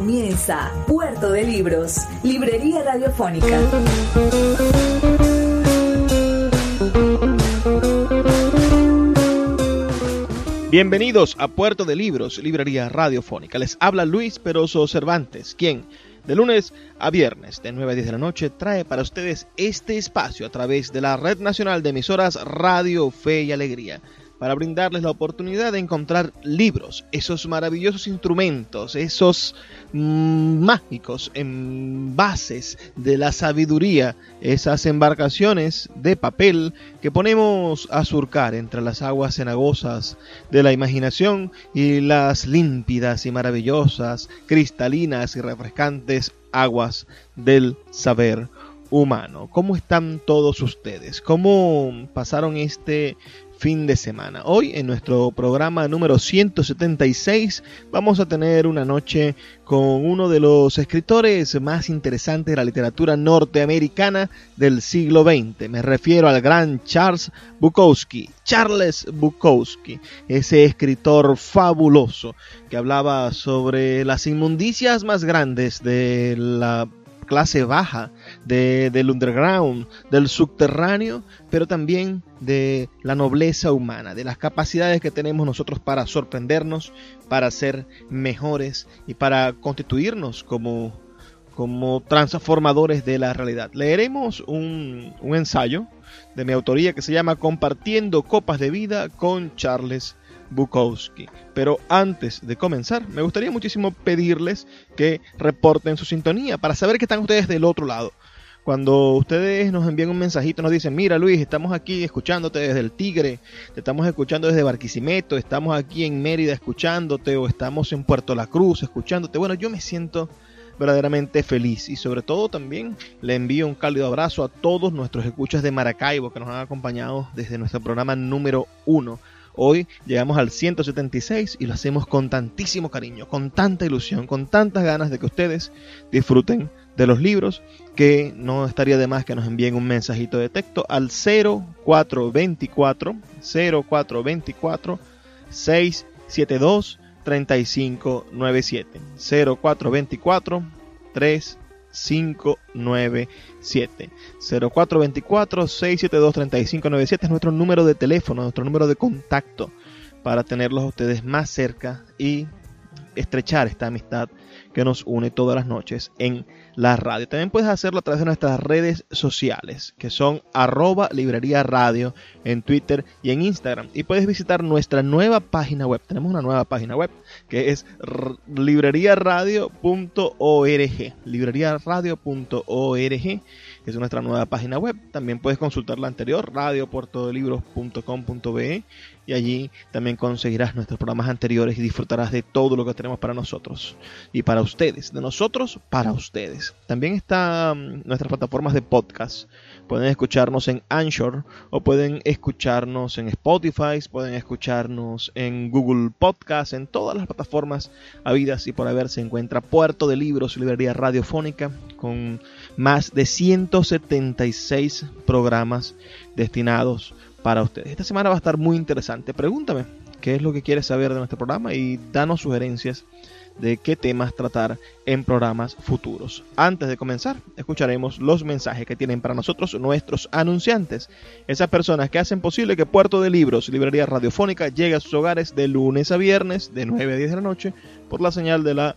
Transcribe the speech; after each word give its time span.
Comienza 0.00 0.72
Puerto 0.86 1.30
de 1.30 1.44
Libros, 1.44 2.06
Librería 2.22 2.82
Radiofónica. 2.82 3.60
Bienvenidos 10.70 11.36
a 11.38 11.48
Puerto 11.48 11.84
de 11.84 11.96
Libros, 11.96 12.38
Librería 12.38 12.88
Radiofónica. 12.88 13.58
Les 13.58 13.76
habla 13.78 14.06
Luis 14.06 14.38
Peroso 14.38 14.88
Cervantes, 14.88 15.54
quien 15.54 15.84
de 16.26 16.34
lunes 16.34 16.72
a 16.98 17.10
viernes 17.10 17.60
de 17.62 17.72
9 17.72 17.92
a 17.92 17.94
10 17.94 18.06
de 18.06 18.12
la 18.12 18.18
noche 18.18 18.48
trae 18.48 18.86
para 18.86 19.02
ustedes 19.02 19.48
este 19.58 19.98
espacio 19.98 20.46
a 20.46 20.50
través 20.50 20.94
de 20.94 21.02
la 21.02 21.18
Red 21.18 21.40
Nacional 21.40 21.82
de 21.82 21.90
Emisoras 21.90 22.42
Radio 22.42 23.10
Fe 23.10 23.42
y 23.42 23.52
Alegría 23.52 24.00
para 24.40 24.54
brindarles 24.54 25.02
la 25.02 25.10
oportunidad 25.10 25.70
de 25.70 25.80
encontrar 25.80 26.32
libros, 26.42 27.04
esos 27.12 27.46
maravillosos 27.46 28.06
instrumentos, 28.06 28.96
esos 28.96 29.54
mm, 29.92 30.64
mágicos 30.64 31.30
envases 31.34 32.78
de 32.96 33.18
la 33.18 33.32
sabiduría, 33.32 34.16
esas 34.40 34.86
embarcaciones 34.86 35.90
de 35.94 36.16
papel 36.16 36.72
que 37.02 37.10
ponemos 37.10 37.86
a 37.90 38.02
surcar 38.06 38.54
entre 38.54 38.80
las 38.80 39.02
aguas 39.02 39.34
cenagosas 39.34 40.16
de 40.50 40.62
la 40.62 40.72
imaginación 40.72 41.52
y 41.74 42.00
las 42.00 42.46
límpidas 42.46 43.26
y 43.26 43.32
maravillosas, 43.32 44.30
cristalinas 44.46 45.36
y 45.36 45.42
refrescantes 45.42 46.32
aguas 46.50 47.06
del 47.36 47.76
saber 47.90 48.48
humano. 48.88 49.48
¿Cómo 49.52 49.76
están 49.76 50.18
todos 50.26 50.62
ustedes? 50.62 51.20
¿Cómo 51.20 52.08
pasaron 52.14 52.56
este 52.56 53.18
fin 53.60 53.86
de 53.86 53.94
semana. 53.94 54.40
Hoy 54.46 54.72
en 54.74 54.86
nuestro 54.86 55.32
programa 55.32 55.86
número 55.86 56.18
176 56.18 57.62
vamos 57.92 58.18
a 58.18 58.24
tener 58.24 58.66
una 58.66 58.86
noche 58.86 59.34
con 59.64 60.06
uno 60.06 60.30
de 60.30 60.40
los 60.40 60.78
escritores 60.78 61.60
más 61.60 61.90
interesantes 61.90 62.52
de 62.52 62.56
la 62.56 62.64
literatura 62.64 63.18
norteamericana 63.18 64.30
del 64.56 64.80
siglo 64.80 65.24
XX. 65.24 65.68
Me 65.68 65.82
refiero 65.82 66.26
al 66.26 66.40
gran 66.40 66.82
Charles 66.84 67.30
Bukowski. 67.60 68.30
Charles 68.44 69.06
Bukowski, 69.12 70.00
ese 70.26 70.64
escritor 70.64 71.36
fabuloso 71.36 72.34
que 72.70 72.78
hablaba 72.78 73.30
sobre 73.34 74.06
las 74.06 74.26
inmundicias 74.26 75.04
más 75.04 75.22
grandes 75.22 75.82
de 75.82 76.34
la 76.38 76.88
clase 77.30 77.62
baja, 77.62 78.10
de, 78.44 78.90
del 78.90 79.08
underground, 79.08 79.86
del 80.10 80.28
subterráneo, 80.28 81.22
pero 81.48 81.68
también 81.68 82.24
de 82.40 82.88
la 83.04 83.14
nobleza 83.14 83.70
humana, 83.70 84.16
de 84.16 84.24
las 84.24 84.36
capacidades 84.36 85.00
que 85.00 85.12
tenemos 85.12 85.46
nosotros 85.46 85.78
para 85.78 86.08
sorprendernos, 86.08 86.92
para 87.28 87.52
ser 87.52 87.86
mejores 88.10 88.88
y 89.06 89.14
para 89.14 89.52
constituirnos 89.52 90.42
como, 90.42 90.92
como 91.54 92.02
transformadores 92.02 93.04
de 93.04 93.20
la 93.20 93.32
realidad. 93.32 93.70
Leeremos 93.74 94.40
un, 94.40 95.14
un 95.20 95.36
ensayo 95.36 95.86
de 96.34 96.44
mi 96.44 96.52
autoría 96.52 96.94
que 96.94 97.02
se 97.02 97.12
llama 97.12 97.36
Compartiendo 97.36 98.24
Copas 98.24 98.58
de 98.58 98.72
Vida 98.72 99.08
con 99.08 99.54
Charles 99.54 100.16
Bukowski. 100.50 101.28
Pero 101.54 101.78
antes 101.88 102.46
de 102.46 102.56
comenzar, 102.56 103.08
me 103.08 103.22
gustaría 103.22 103.50
muchísimo 103.50 103.92
pedirles 103.92 104.66
que 104.96 105.20
reporten 105.38 105.96
su 105.96 106.04
sintonía 106.04 106.58
para 106.58 106.74
saber 106.74 106.98
que 106.98 107.04
están 107.04 107.20
ustedes 107.20 107.48
del 107.48 107.64
otro 107.64 107.86
lado. 107.86 108.12
Cuando 108.64 109.12
ustedes 109.12 109.72
nos 109.72 109.88
envían 109.88 110.10
un 110.10 110.18
mensajito, 110.18 110.62
nos 110.62 110.70
dicen, 110.70 110.94
mira 110.94 111.18
Luis, 111.18 111.40
estamos 111.40 111.72
aquí 111.72 112.04
escuchándote 112.04 112.58
desde 112.58 112.80
el 112.80 112.92
Tigre, 112.92 113.38
te 113.72 113.80
estamos 113.80 114.06
escuchando 114.06 114.48
desde 114.48 114.62
Barquisimeto, 114.62 115.38
estamos 115.38 115.74
aquí 115.74 116.04
en 116.04 116.20
Mérida 116.20 116.52
escuchándote 116.52 117.36
o 117.36 117.46
estamos 117.46 117.92
en 117.92 118.04
Puerto 118.04 118.34
La 118.34 118.46
Cruz 118.46 118.82
escuchándote. 118.82 119.38
Bueno, 119.38 119.54
yo 119.54 119.70
me 119.70 119.80
siento 119.80 120.28
verdaderamente 120.78 121.42
feliz 121.42 121.88
y 121.88 121.96
sobre 121.96 122.22
todo 122.22 122.48
también 122.48 122.96
le 123.22 123.34
envío 123.34 123.66
un 123.66 123.74
cálido 123.74 124.06
abrazo 124.06 124.44
a 124.44 124.48
todos 124.48 124.92
nuestros 124.92 125.24
escuchas 125.24 125.62
de 125.62 125.70
Maracaibo 125.70 126.32
que 126.32 126.40
nos 126.40 126.48
han 126.48 126.60
acompañado 126.60 127.28
desde 127.34 127.58
nuestro 127.58 127.80
programa 127.80 128.14
número 128.14 128.66
uno 128.84 129.18
Hoy 129.54 129.86
llegamos 130.06 130.38
al 130.38 130.50
176 130.50 131.56
y 131.58 131.66
lo 131.66 131.74
hacemos 131.74 132.06
con 132.06 132.30
tantísimo 132.30 132.90
cariño, 132.90 133.28
con 133.28 133.50
tanta 133.50 133.84
ilusión, 133.84 134.26
con 134.26 134.46
tantas 134.46 134.84
ganas 134.84 135.10
de 135.10 135.18
que 135.18 135.26
ustedes 135.26 135.72
disfruten 136.12 136.70
de 136.96 137.06
los 137.06 137.20
libros 137.20 137.62
que 137.96 138.32
no 138.36 138.66
estaría 138.66 138.96
de 138.96 139.06
más 139.06 139.24
que 139.24 139.34
nos 139.34 139.46
envíen 139.46 139.74
un 139.74 139.86
mensajito 139.86 140.38
de 140.38 140.48
texto 140.48 140.84
al 140.88 141.10
0424 141.10 143.16
0424 143.40 144.98
672 145.50 146.98
3597 147.24 149.00
0424 149.16 150.62
3 151.12 151.58
597 151.92 154.10
0424 154.38 155.66
672 155.66 156.34
3597 156.34 157.26
es 157.26 157.30
nuestro 157.30 157.52
número 157.52 157.84
de 157.84 157.94
teléfono, 157.94 158.42
nuestro 158.42 158.64
número 158.64 158.86
de 158.86 158.96
contacto 158.96 159.70
para 160.22 160.44
tenerlos 160.44 160.84
a 160.84 160.88
ustedes 160.88 161.24
más 161.24 161.50
cerca 161.50 162.04
y 162.18 162.46
estrechar 163.14 163.66
esta 163.66 163.86
amistad 163.86 164.28
que 164.72 164.84
nos 164.84 165.04
une 165.06 165.30
todas 165.30 165.56
las 165.56 165.66
noches 165.66 166.12
en 166.18 166.46
la 166.76 166.96
radio. 166.96 167.28
También 167.28 167.50
puedes 167.50 167.68
hacerlo 167.68 167.98
a 167.98 168.02
través 168.02 168.20
de 168.20 168.26
nuestras 168.26 168.60
redes 168.60 169.04
sociales, 169.10 169.94
que 169.98 170.10
son 170.10 170.42
arroba 170.54 171.08
librería 171.12 171.62
radio 171.62 172.14
en 172.44 172.62
Twitter 172.62 173.04
y 173.22 173.30
en 173.30 173.42
Instagram. 173.42 173.88
Y 173.94 174.04
puedes 174.04 174.26
visitar 174.26 174.62
nuestra 174.62 175.02
nueva 175.02 175.40
página 175.40 175.86
web. 175.86 176.00
Tenemos 176.06 176.30
una 176.30 176.42
nueva 176.42 176.64
página 176.64 176.96
web 176.96 177.10
que 177.48 177.70
es 177.70 177.86
libreriaradio.org. 178.46 181.14
Libreriaradio.org 181.24 183.40
es 183.86 183.96
nuestra 183.96 184.22
nueva 184.22 184.46
página 184.46 184.78
web. 184.78 184.96
También 185.10 185.38
puedes 185.38 185.58
consultar 185.58 185.98
la 185.98 186.08
anterior, 186.08 186.50
radioportodelibros.com.be 186.52 188.84
y 189.26 189.32
allí 189.32 189.70
también 189.92 190.16
conseguirás 190.16 190.74
nuestros 190.74 190.98
programas 190.98 191.28
anteriores 191.28 191.78
y 191.78 191.82
disfrutarás 191.82 192.32
de 192.32 192.42
todo 192.42 192.74
lo 192.74 192.84
que 192.84 192.94
tenemos 192.94 193.20
para 193.20 193.32
nosotros 193.32 193.96
y 194.32 194.42
para 194.42 194.60
ustedes, 194.60 195.12
de 195.12 195.20
nosotros 195.20 195.78
para 195.88 196.10
ustedes. 196.12 196.74
También 196.86 197.14
están 197.14 198.02
nuestras 198.04 198.28
plataformas 198.28 198.74
de 198.74 198.82
podcast. 198.82 199.48
Pueden 199.86 200.08
escucharnos 200.08 200.66
en 200.68 200.82
Anchor 200.88 201.44
o 201.70 201.80
pueden 201.80 202.20
escucharnos 202.24 203.18
en 203.18 203.28
Spotify, 203.28 204.00
pueden 204.10 204.34
escucharnos 204.34 205.30
en 205.34 205.70
Google 205.70 206.10
Podcast, 206.18 206.72
en 206.72 206.86
todas 206.86 207.16
las 207.16 207.26
plataformas 207.26 207.90
habidas 208.24 208.66
y 208.66 208.72
por 208.72 208.88
haber 208.88 209.08
se 209.08 209.20
encuentra 209.20 209.60
Puerto 209.60 210.08
de 210.08 210.16
Libros, 210.16 210.56
librería 210.56 210.92
radiofónica 210.92 211.70
con 211.96 212.40
más 212.76 213.12
de 213.12 213.26
176 213.26 215.06
programas 215.26 215.94
destinados 216.36 217.14
para 217.42 217.62
ustedes. 217.62 217.90
Esta 217.90 218.04
semana 218.04 218.28
va 218.28 218.36
a 218.36 218.38
estar 218.38 218.56
muy 218.56 218.76
interesante. 218.76 219.34
Pregúntame 219.34 219.84
qué 220.20 220.34
es 220.36 220.42
lo 220.42 220.52
que 220.52 220.62
quieres 220.62 220.86
saber 220.86 221.12
de 221.12 221.18
nuestro 221.18 221.38
programa 221.38 221.74
y 221.74 221.98
danos 222.12 222.42
sugerencias 222.42 223.04
de 223.58 223.76
qué 223.76 223.96
temas 223.96 224.34
tratar 224.34 224.78
en 225.06 225.24
programas 225.24 225.74
futuros. 225.74 226.44
Antes 226.56 226.88
de 226.88 226.96
comenzar, 226.96 227.36
escucharemos 227.56 228.18
los 228.18 228.44
mensajes 228.44 228.86
que 228.86 228.96
tienen 228.96 229.20
para 229.20 229.34
nosotros 229.34 229.74
nuestros 229.74 230.28
anunciantes, 230.32 231.10
esas 231.46 231.68
personas 231.68 232.10
que 232.10 232.18
hacen 232.18 232.40
posible 232.40 232.76
que 232.76 232.86
Puerto 232.86 233.20
de 233.20 233.30
Libros, 233.30 233.68
Librería 233.68 234.06
Radiofónica, 234.06 234.68
llegue 234.68 234.94
a 234.94 235.00
sus 235.00 235.14
hogares 235.14 235.54
de 235.54 235.68
lunes 235.68 236.10
a 236.10 236.16
viernes, 236.16 236.72
de 236.74 236.86
9 236.86 237.12
a 237.12 237.16
10 237.16 237.30
de 237.30 237.36
la 237.36 237.42
noche, 237.42 237.74
por 238.08 238.20
la 238.20 238.32
señal 238.32 238.64
de 238.64 238.74
la 238.74 238.96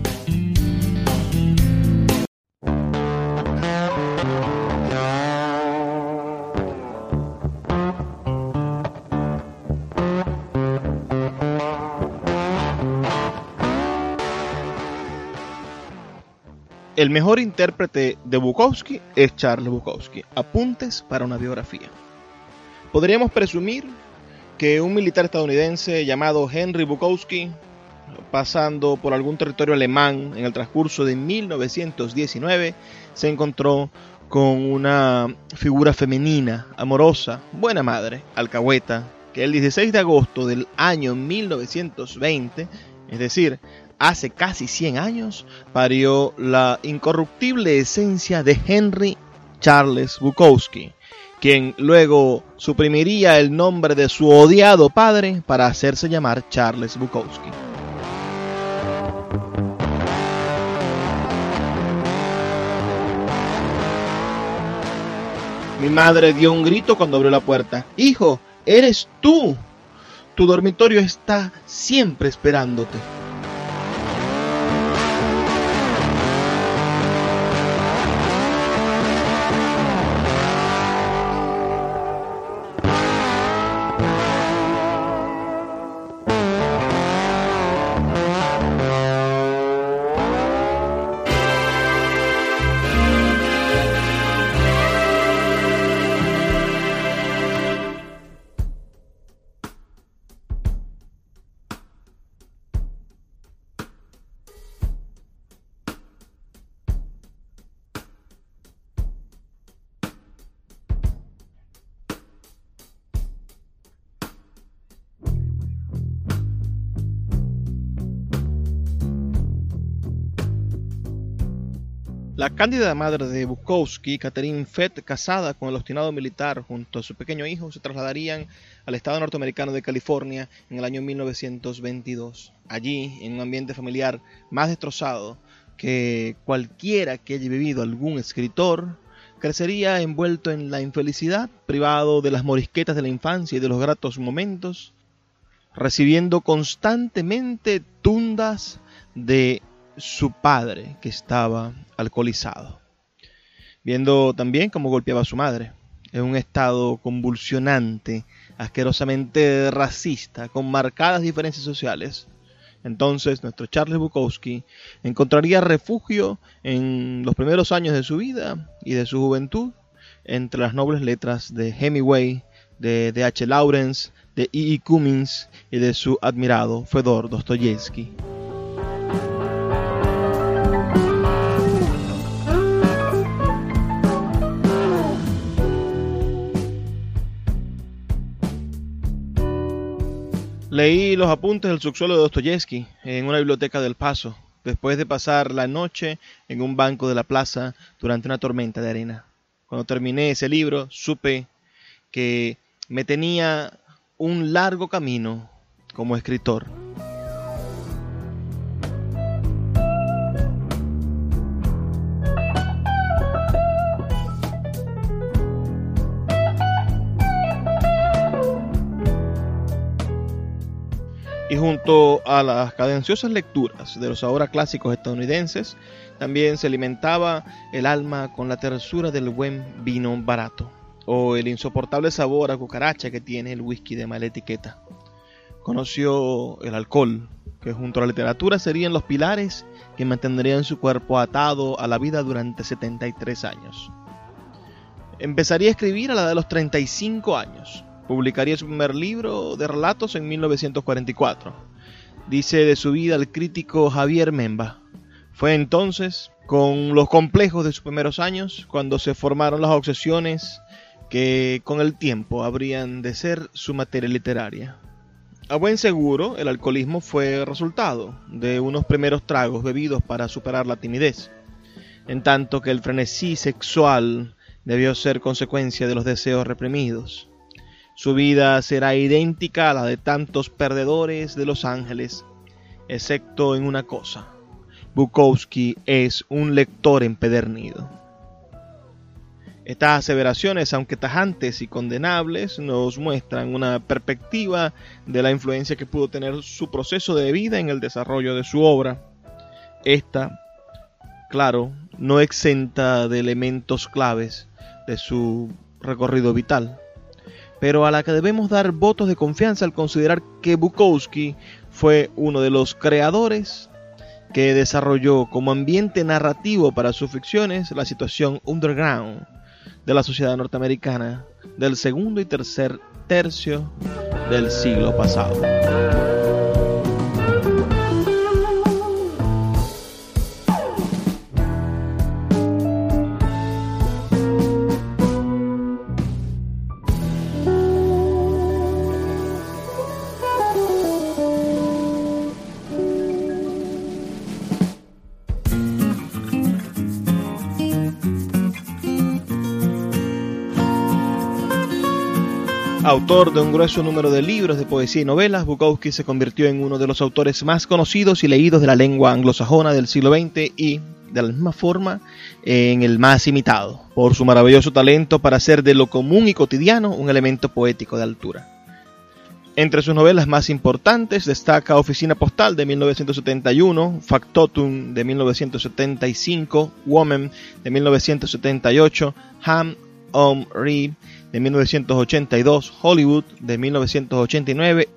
El 17.01 17.09
mejor 17.09 17.39
intérprete 17.39 18.19
de 18.25 18.37
Bukowski 18.37 19.01
es 19.15 19.35
Charles 19.35 19.69
Bukowski. 19.69 20.23
Apuntes 20.35 21.03
para 21.09 21.25
una 21.25 21.35
biografía. 21.35 21.89
Podríamos 22.91 23.31
presumir 23.31 23.85
que 24.59 24.81
un 24.81 24.93
militar 24.93 25.25
estadounidense 25.25 26.05
llamado 26.05 26.47
Henry 26.47 26.83
Bukowski, 26.83 27.49
pasando 28.29 28.97
por 28.97 29.15
algún 29.15 29.35
territorio 29.35 29.73
alemán 29.73 30.33
en 30.35 30.45
el 30.45 30.53
transcurso 30.53 31.03
de 31.03 31.15
1919, 31.15 32.75
se 33.15 33.29
encontró 33.29 33.89
con 34.29 34.71
una 34.71 35.35
figura 35.55 35.93
femenina, 35.93 36.67
amorosa, 36.77 37.41
buena 37.51 37.81
madre, 37.81 38.21
alcahueta, 38.35 39.07
que 39.33 39.43
el 39.43 39.53
16 39.53 39.91
de 39.91 39.97
agosto 39.97 40.45
del 40.45 40.67
año 40.77 41.15
1920, 41.15 42.67
es 43.09 43.17
decir, 43.17 43.59
hace 44.01 44.31
casi 44.31 44.67
100 44.67 44.97
años, 44.97 45.45
parió 45.73 46.33
la 46.37 46.79
incorruptible 46.81 47.77
esencia 47.77 48.41
de 48.41 48.59
Henry 48.65 49.15
Charles 49.59 50.17
Bukowski, 50.19 50.91
quien 51.39 51.75
luego 51.77 52.43
suprimiría 52.57 53.37
el 53.37 53.55
nombre 53.55 53.93
de 53.93 54.09
su 54.09 54.27
odiado 54.27 54.89
padre 54.89 55.43
para 55.45 55.67
hacerse 55.67 56.09
llamar 56.09 56.49
Charles 56.49 56.97
Bukowski. 56.97 57.51
Mi 65.79 65.89
madre 65.89 66.33
dio 66.33 66.51
un 66.53 66.63
grito 66.63 66.97
cuando 66.97 67.17
abrió 67.17 67.29
la 67.29 67.39
puerta. 67.39 67.85
Hijo, 67.97 68.39
eres 68.65 69.07
tú. 69.19 69.55
Tu 70.33 70.47
dormitorio 70.47 70.99
está 70.99 71.51
siempre 71.67 72.29
esperándote. 72.29 72.97
La 122.41 122.49
cándida 122.49 122.95
madre 122.95 123.27
de 123.27 123.45
Bukowski, 123.45 124.17
Catherine 124.17 124.65
Fett, 124.65 125.03
casada 125.03 125.53
con 125.53 125.69
el 125.69 125.75
obstinado 125.75 126.11
militar 126.11 126.63
junto 126.63 126.97
a 126.97 127.03
su 127.03 127.13
pequeño 127.13 127.45
hijo, 127.45 127.71
se 127.71 127.79
trasladarían 127.79 128.47
al 128.87 128.95
estado 128.95 129.19
norteamericano 129.19 129.71
de 129.71 129.83
California 129.83 130.49
en 130.71 130.79
el 130.79 130.83
año 130.83 131.03
1922. 131.03 132.51
Allí, 132.67 133.19
en 133.21 133.33
un 133.33 133.41
ambiente 133.41 133.75
familiar 133.75 134.21
más 134.49 134.69
destrozado 134.69 135.37
que 135.77 136.35
cualquiera 136.43 137.19
que 137.19 137.35
haya 137.35 137.47
vivido 137.47 137.83
algún 137.83 138.17
escritor, 138.17 138.97
crecería 139.37 140.01
envuelto 140.01 140.49
en 140.49 140.71
la 140.71 140.81
infelicidad, 140.81 141.47
privado 141.67 142.23
de 142.23 142.31
las 142.31 142.43
morisquetas 142.43 142.95
de 142.95 143.03
la 143.03 143.07
infancia 143.07 143.57
y 143.57 143.61
de 143.61 143.69
los 143.69 143.79
gratos 143.79 144.17
momentos, 144.17 144.93
recibiendo 145.75 146.41
constantemente 146.41 147.83
tundas 148.01 148.79
de 149.13 149.61
su 150.01 150.31
padre 150.31 150.97
que 151.01 151.09
estaba 151.09 151.73
alcoholizado, 151.95 152.81
viendo 153.83 154.33
también 154.33 154.69
cómo 154.69 154.89
golpeaba 154.89 155.21
a 155.21 155.25
su 155.25 155.35
madre, 155.35 155.71
en 156.11 156.23
un 156.23 156.35
estado 156.35 156.97
convulsionante, 156.97 158.25
asquerosamente 158.57 159.71
racista, 159.71 160.49
con 160.49 160.69
marcadas 160.69 161.21
diferencias 161.21 161.63
sociales. 161.63 162.27
Entonces 162.83 163.43
nuestro 163.43 163.67
Charles 163.67 163.99
Bukowski 163.99 164.63
encontraría 165.03 165.61
refugio 165.61 166.39
en 166.63 167.21
los 167.23 167.35
primeros 167.35 167.71
años 167.71 167.93
de 167.93 168.03
su 168.03 168.17
vida 168.17 168.69
y 168.83 168.93
de 168.93 169.05
su 169.05 169.19
juventud 169.19 169.71
entre 170.23 170.61
las 170.61 170.73
nobles 170.73 171.01
letras 171.01 171.53
de 171.53 171.69
Hemingway, 171.69 172.43
de 172.79 173.11
D. 173.11 173.23
H. 173.23 173.45
Lawrence, 173.45 174.11
de 174.35 174.49
E. 174.51 174.73
E. 174.73 174.79
Cummings 174.79 175.49
y 175.69 175.77
de 175.77 175.93
su 175.93 176.17
admirado 176.21 176.85
Fedor 176.85 177.29
Dostoyevsky. 177.29 178.11
Leí 190.71 191.17
los 191.17 191.27
apuntes 191.27 191.69
del 191.69 191.81
subsuelo 191.81 192.13
de 192.13 192.21
Dostoyevsky 192.21 192.87
en 193.03 193.25
una 193.25 193.39
biblioteca 193.39 193.81
del 193.81 193.95
Paso, 193.95 194.37
después 194.63 194.97
de 194.97 195.05
pasar 195.05 195.51
la 195.51 195.67
noche 195.67 196.17
en 196.47 196.61
un 196.61 196.77
banco 196.77 197.09
de 197.09 197.15
la 197.15 197.23
plaza 197.23 197.75
durante 197.99 198.29
una 198.29 198.37
tormenta 198.37 198.79
de 198.79 198.89
arena. 198.89 199.25
Cuando 199.67 199.83
terminé 199.83 200.31
ese 200.31 200.47
libro, 200.47 200.87
supe 200.89 201.45
que 202.09 202.57
me 202.87 203.03
tenía 203.03 203.79
un 204.17 204.53
largo 204.53 204.87
camino 204.87 205.49
como 205.93 206.15
escritor. 206.15 206.67
Y 221.51 221.57
junto 221.57 222.21
a 222.25 222.43
las 222.43 222.73
cadenciosas 222.75 223.29
lecturas 223.29 223.99
de 223.99 224.07
los 224.07 224.23
ahora 224.23 224.47
clásicos 224.47 224.93
estadounidenses, 224.93 225.75
también 226.17 226.55
se 226.57 226.67
alimentaba 226.67 227.43
el 227.73 227.87
alma 227.87 228.31
con 228.31 228.47
la 228.47 228.55
tersura 228.55 229.11
del 229.11 229.27
buen 229.27 229.83
vino 229.83 230.15
barato 230.23 230.71
o 231.05 231.35
el 231.35 231.49
insoportable 231.49 232.09
sabor 232.09 232.51
a 232.51 232.57
cucaracha 232.57 233.11
que 233.11 233.19
tiene 233.19 233.51
el 233.51 233.59
whisky 233.59 233.95
de 233.95 234.07
mala 234.07 234.27
etiqueta. 234.27 234.81
Conoció 235.61 236.57
el 236.61 236.73
alcohol, 236.73 237.27
que 237.59 237.73
junto 237.73 237.99
a 237.99 238.03
la 238.03 238.07
literatura 238.07 238.57
serían 238.57 238.93
los 238.93 239.03
pilares 239.03 239.65
que 239.97 240.05
mantendrían 240.05 240.63
su 240.63 240.79
cuerpo 240.79 241.19
atado 241.19 241.77
a 241.81 241.87
la 241.89 241.97
vida 241.97 242.23
durante 242.23 242.63
73 242.63 243.43
años. 243.43 243.91
Empezaría 245.19 245.67
a 245.67 245.71
escribir 245.71 246.11
a 246.11 246.15
la 246.15 246.21
edad 246.21 246.29
de 246.29 246.35
los 246.35 246.47
35 246.47 247.35
años, 247.35 247.83
Publicaría 248.07 248.57
su 248.57 248.65
primer 248.65 248.93
libro 248.95 249.55
de 249.55 249.67
relatos 249.67 250.15
en 250.15 250.27
1944. 250.27 251.53
Dice 252.27 252.57
de 252.65 252.75
su 252.75 252.91
vida 252.91 253.15
el 253.15 253.31
crítico 253.31 253.89
Javier 253.89 254.31
Memba. 254.31 254.79
Fue 255.33 255.53
entonces, 255.55 256.31
con 256.45 256.93
los 256.93 257.09
complejos 257.09 257.63
de 257.65 257.71
sus 257.71 257.81
primeros 257.81 258.19
años, 258.19 258.67
cuando 258.69 258.99
se 258.99 259.15
formaron 259.15 259.61
las 259.61 259.71
obsesiones 259.71 260.61
que 261.09 261.61
con 261.63 261.81
el 261.81 261.97
tiempo 261.97 262.43
habrían 262.43 263.01
de 263.01 263.13
ser 263.15 263.49
su 263.53 263.73
materia 263.73 264.09
literaria. 264.09 264.77
A 265.49 265.57
buen 265.57 265.77
seguro, 265.77 266.37
el 266.37 266.47
alcoholismo 266.47 267.01
fue 267.01 267.43
resultado 267.43 268.17
de 268.29 268.61
unos 268.61 268.85
primeros 268.85 269.27
tragos 269.27 269.63
bebidos 269.63 270.01
para 270.01 270.29
superar 270.29 270.65
la 270.65 270.77
timidez. 270.77 271.29
en 272.07 272.23
tanto 272.23 272.61
que 272.61 272.71
el 272.71 272.81
frenesí 272.81 273.35
sexual 273.35 274.35
debió 274.65 274.95
ser 274.95 275.21
consecuencia 275.21 275.87
de 275.87 275.95
los 275.95 276.05
deseos 276.05 276.47
reprimidos. 276.47 277.30
Su 278.01 278.15
vida 278.15 278.59
será 278.63 278.95
idéntica 278.95 279.69
a 279.69 279.75
la 279.75 279.83
de 279.83 279.95
tantos 279.95 280.49
perdedores 280.49 281.35
de 281.35 281.45
Los 281.45 281.65
Ángeles, 281.65 282.25
excepto 282.87 283.55
en 283.55 283.63
una 283.63 283.83
cosa. 283.83 284.25
Bukowski 284.95 285.77
es 285.85 286.25
un 286.27 286.55
lector 286.55 287.03
empedernido. 287.03 287.87
Estas 289.65 289.99
aseveraciones, 289.99 290.73
aunque 290.73 290.97
tajantes 290.97 291.61
y 291.61 291.67
condenables, 291.67 292.57
nos 292.57 292.97
muestran 292.97 293.53
una 293.53 293.79
perspectiva 293.79 294.73
de 295.05 295.21
la 295.21 295.29
influencia 295.29 295.75
que 295.75 295.85
pudo 295.85 296.09
tener 296.09 296.41
su 296.41 296.71
proceso 296.71 297.13
de 297.13 297.31
vida 297.31 297.59
en 297.59 297.69
el 297.69 297.79
desarrollo 297.79 298.33
de 298.33 298.43
su 298.43 298.63
obra. 298.63 298.99
Esta, 299.85 300.39
claro, 301.29 301.71
no 301.99 302.19
exenta 302.19 303.07
de 303.07 303.19
elementos 303.19 303.87
claves 303.87 304.47
de 304.87 304.97
su 304.97 305.53
recorrido 305.81 306.33
vital, 306.33 306.80
pero 307.61 307.85
a 307.85 307.91
la 307.91 308.01
que 308.01 308.11
debemos 308.11 308.49
dar 308.49 308.71
votos 308.71 309.07
de 309.07 309.15
confianza 309.15 309.63
al 309.63 309.71
considerar 309.71 310.23
que 310.41 310.55
Bukowski 310.55 311.35
fue 311.69 312.09
uno 312.15 312.41
de 312.41 312.49
los 312.49 312.73
creadores 312.73 313.69
que 314.33 314.55
desarrolló 314.55 315.27
como 315.29 315.51
ambiente 315.51 316.03
narrativo 316.03 316.71
para 316.71 316.91
sus 316.91 317.11
ficciones 317.11 317.69
la 317.71 317.85
situación 317.85 318.41
underground 318.45 319.27
de 319.85 319.93
la 319.93 320.01
sociedad 320.01 320.35
norteamericana 320.35 321.23
del 321.57 321.75
segundo 321.75 322.19
y 322.19 322.25
tercer 322.25 322.79
tercio 323.05 323.71
del 324.31 324.49
siglo 324.49 324.97
pasado. 324.97 325.39
Autor 352.91 353.31
de 353.33 353.39
un 353.39 353.53
grueso 353.53 353.81
número 353.83 354.11
de 354.11 354.21
libros 354.21 354.57
de 354.57 354.65
poesía 354.65 355.03
y 355.03 355.05
novelas, 355.05 355.45
Bukowski 355.45 355.93
se 355.93 356.03
convirtió 356.03 356.47
en 356.47 356.61
uno 356.61 356.77
de 356.77 356.87
los 356.87 356.99
autores 356.99 357.41
más 357.45 357.65
conocidos 357.65 358.25
y 358.25 358.27
leídos 358.27 358.59
de 358.59 358.67
la 358.67 358.75
lengua 358.75 359.13
anglosajona 359.13 359.71
del 359.71 359.87
siglo 359.87 360.11
XX 360.11 360.51
y, 360.57 360.81
de 361.09 361.21
la 361.21 361.29
misma 361.29 361.53
forma, 361.53 362.01
en 362.43 362.83
el 362.83 362.99
más 362.99 363.27
imitado, 363.27 363.79
por 363.95 364.13
su 364.13 364.25
maravilloso 364.25 364.73
talento 364.73 365.19
para 365.19 365.37
hacer 365.37 365.63
de 365.63 365.73
lo 365.73 365.87
común 365.87 366.27
y 366.27 366.33
cotidiano 366.33 366.89
un 366.89 367.09
elemento 367.09 367.47
poético 367.47 367.95
de 367.95 368.03
altura. 368.03 368.49
Entre 369.55 369.81
sus 369.81 369.95
novelas 369.95 370.27
más 370.27 370.49
importantes 370.49 371.23
destaca 371.23 371.77
Oficina 371.77 372.15
Postal 372.15 372.57
de 372.57 372.65
1971, 372.65 374.01
Factotum 374.01 374.93
de 374.93 375.05
1975, 375.05 376.73
Woman 376.85 377.31
de 377.63 377.71
1978, 377.71 379.15
Ham 379.45 379.75
on 380.11 380.45
Reed 380.53 380.91
de 381.31 381.39
1982, 381.39 382.73
Hollywood 382.81 383.23
de 383.39 383.57
1989 383.57 384.89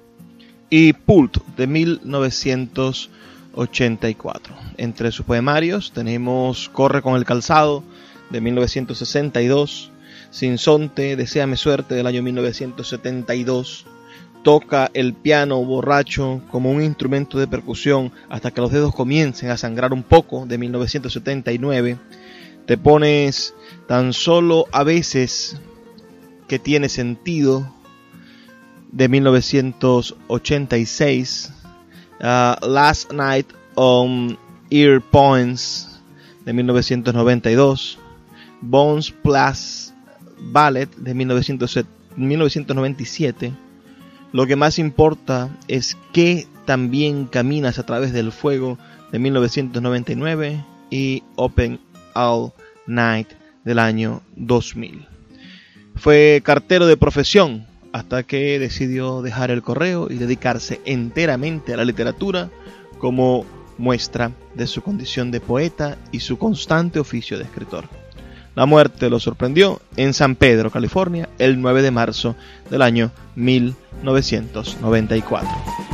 y 0.71 0.93
Pult 0.93 1.39
de 1.57 1.67
1984. 1.67 4.55
Entre 4.77 5.11
sus 5.13 5.25
poemarios 5.25 5.93
tenemos 5.93 6.69
Corre 6.71 7.01
con 7.03 7.15
el 7.17 7.25
calzado 7.25 7.85
de 8.31 8.41
1962, 8.41 9.93
Sinsonte, 10.31 11.15
Deseame 11.17 11.57
suerte 11.57 11.95
del 11.95 12.09
año 12.09 12.23
1972, 12.23 13.87
Toca 14.43 14.91
el 14.93 15.15
piano 15.15 15.65
borracho 15.65 16.43
como 16.51 16.71
un 16.71 16.83
instrumento 16.83 17.39
de 17.39 17.47
percusión 17.47 18.13
hasta 18.29 18.51
que 18.51 18.61
los 18.61 18.73
dedos 18.73 18.95
comiencen 18.95 19.49
a 19.51 19.57
sangrar 19.57 19.95
un 19.95 20.03
poco 20.03 20.45
de 20.45 20.59
1979, 20.59 21.97
Te 22.67 22.77
pones 22.77 23.55
tan 23.87 24.13
solo 24.13 24.67
a 24.73 24.85
veces 24.85 25.59
que 26.49 26.59
tiene 26.59 26.89
sentido 26.89 27.71
de 28.93 29.09
1986, 29.09 31.53
uh, 32.21 32.55
Last 32.67 33.13
Night 33.13 33.47
on 33.75 34.39
Ear 34.71 35.01
Points 35.01 36.01
de 36.45 36.53
1992, 36.53 37.99
Bones 38.61 39.11
Plus 39.11 39.93
Ballet 40.39 40.89
de 40.97 41.15
1997. 41.15 43.53
Lo 44.33 44.47
que 44.47 44.57
más 44.57 44.79
importa 44.79 45.51
es 45.69 45.97
que 46.13 46.47
también 46.65 47.27
caminas 47.27 47.79
a 47.79 47.87
través 47.87 48.13
del 48.13 48.33
fuego 48.33 48.79
de 49.13 49.19
1999 49.19 50.65
y 50.91 51.23
Open 51.37 51.79
All 52.15 52.53
Night 52.87 53.29
del 53.65 53.79
año 53.79 54.23
2000. 54.37 55.14
Fue 55.95 56.43
cartero 56.45 56.87
de 56.87 56.97
profesión 56.97 57.67
hasta 57.93 58.25
que 58.25 58.59
decidió 58.59 59.23
dejar 59.23 59.51
el 59.51 59.63
correo 59.63 60.09
y 60.11 60.17
dedicarse 60.17 60.81
enteramente 60.85 61.73
a 61.73 61.77
la 61.77 61.85
literatura 61.85 62.51
como 62.99 63.47
muestra 63.79 64.33
de 64.55 64.67
su 64.67 64.83
condición 64.83 65.31
de 65.31 65.41
poeta 65.41 65.97
y 66.11 66.21
su 66.21 66.39
constante 66.39 66.99
oficio 66.99 67.39
de 67.39 67.45
escritor. 67.45 67.89
La 68.55 68.67
muerte 68.67 69.09
lo 69.11 69.19
sorprendió 69.19 69.81
en 69.97 70.13
San 70.13 70.37
Pedro, 70.37 70.71
California, 70.71 71.29
el 71.39 71.61
9 71.61 71.83
de 71.83 71.91
marzo 71.91 72.37
del 72.71 72.83
año 72.83 73.11
1994. 73.35 75.94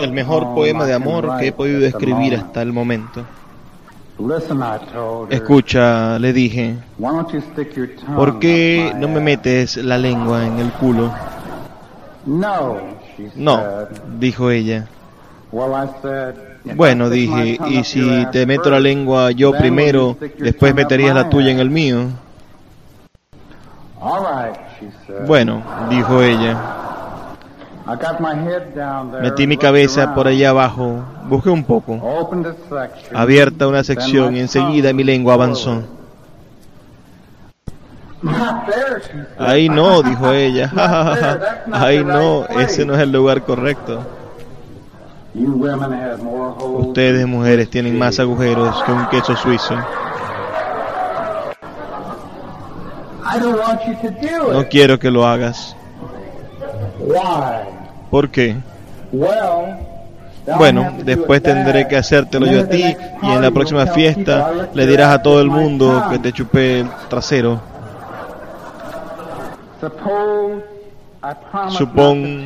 El 0.00 0.12
mejor 0.12 0.54
poema 0.54 0.84
de 0.84 0.94
amor 0.94 1.38
que 1.38 1.48
he 1.48 1.52
podido 1.52 1.86
escribir 1.86 2.34
hasta 2.36 2.62
el 2.62 2.72
momento. 2.72 3.24
Escucha, 5.30 6.18
le 6.18 6.32
dije, 6.32 6.76
¿por 8.14 8.38
qué 8.38 8.92
no 8.96 9.08
me 9.08 9.20
metes 9.20 9.76
la 9.78 9.98
lengua 9.98 10.46
en 10.46 10.58
el 10.58 10.70
culo? 10.72 11.10
No, 13.36 13.58
dijo 14.18 14.50
ella. 14.50 14.86
Bueno, 16.76 17.10
dije, 17.10 17.58
¿y 17.68 17.84
si 17.84 18.26
te 18.30 18.46
meto 18.46 18.70
la 18.70 18.80
lengua 18.80 19.32
yo 19.32 19.52
primero, 19.52 20.16
después 20.38 20.74
meterías 20.74 21.14
la 21.14 21.28
tuya 21.28 21.50
en 21.50 21.58
el 21.58 21.70
mío? 21.70 22.06
Bueno, 25.26 25.62
dijo 25.90 26.22
ella. 26.22 26.71
Metí 29.20 29.46
mi 29.46 29.56
cabeza 29.56 30.14
por 30.14 30.28
allá 30.28 30.50
abajo, 30.50 31.04
busqué 31.28 31.50
un 31.50 31.64
poco. 31.64 32.00
Abierta 33.12 33.66
una 33.66 33.82
sección 33.82 34.36
y 34.36 34.40
enseguida 34.40 34.92
mi 34.92 35.02
lengua 35.04 35.34
avanzó. 35.34 35.82
Ahí 39.38 39.68
no, 39.68 40.02
dijo 40.02 40.32
ella. 40.32 40.70
Ahí 41.72 42.04
no, 42.04 42.46
ese 42.46 42.84
no 42.84 42.94
es 42.94 43.00
el 43.00 43.10
lugar 43.10 43.42
correcto. 43.42 44.00
Ustedes 45.34 47.26
mujeres 47.26 47.68
tienen 47.70 47.98
más 47.98 48.20
agujeros 48.20 48.82
que 48.84 48.92
un 48.92 49.06
queso 49.08 49.34
suizo. 49.34 49.74
No 54.52 54.68
quiero 54.68 54.98
que 54.98 55.10
lo 55.10 55.26
hagas. 55.26 55.74
¿Por 58.10 58.30
qué? 58.30 58.56
Bueno, 60.58 60.92
después 61.04 61.42
tendré 61.42 61.86
que 61.86 61.96
hacértelo 61.96 62.46
yo 62.46 62.62
a 62.62 62.68
ti 62.68 62.96
y 63.22 63.30
en 63.30 63.42
la 63.42 63.50
próxima 63.50 63.86
fiesta 63.86 64.68
le 64.74 64.86
dirás 64.86 65.14
a 65.14 65.22
todo 65.22 65.40
el 65.40 65.48
mundo 65.48 66.04
que 66.10 66.18
te 66.18 66.32
chupé 66.32 66.80
el 66.80 66.88
trasero. 67.08 67.60
Supón 71.68 72.44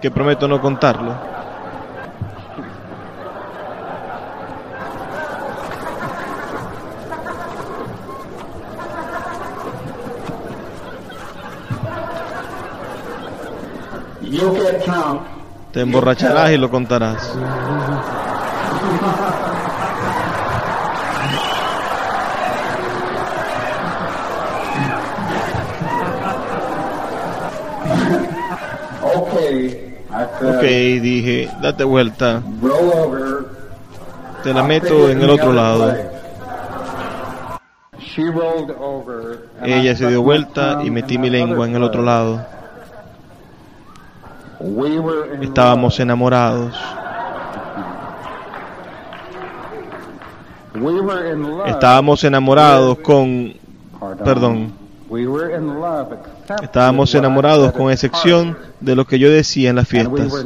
que 0.00 0.10
prometo 0.10 0.46
no 0.46 0.60
contarlo. 0.60 1.14
Te 15.72 15.80
emborracharás 15.80 16.52
y 16.52 16.56
lo 16.56 16.70
contarás. 16.70 17.36
Ok, 30.42 30.62
dije, 30.62 31.50
date 31.60 31.84
vuelta. 31.84 32.42
Te 34.42 34.52
la 34.52 34.62
meto 34.62 35.08
en 35.10 35.22
el 35.22 35.30
otro 35.30 35.52
lado. 35.52 35.94
Ella 39.62 39.96
se 39.96 40.08
dio 40.08 40.22
vuelta 40.22 40.80
y 40.84 40.90
metí 40.90 41.18
mi 41.18 41.30
lengua 41.30 41.66
en 41.66 41.76
el 41.76 41.82
otro 41.82 42.02
lado. 42.02 42.53
Estábamos 45.42 46.00
enamorados. 46.00 46.74
Estábamos 51.66 52.24
enamorados 52.24 52.98
con... 52.98 53.52
Perdón. 54.24 54.72
Estábamos 56.62 57.14
enamorados 57.14 57.72
con 57.72 57.90
excepción 57.90 58.56
de 58.80 58.96
lo 58.96 59.06
que 59.06 59.18
yo 59.18 59.30
decía 59.30 59.70
en 59.70 59.76
las 59.76 59.86
fiestas. 59.88 60.44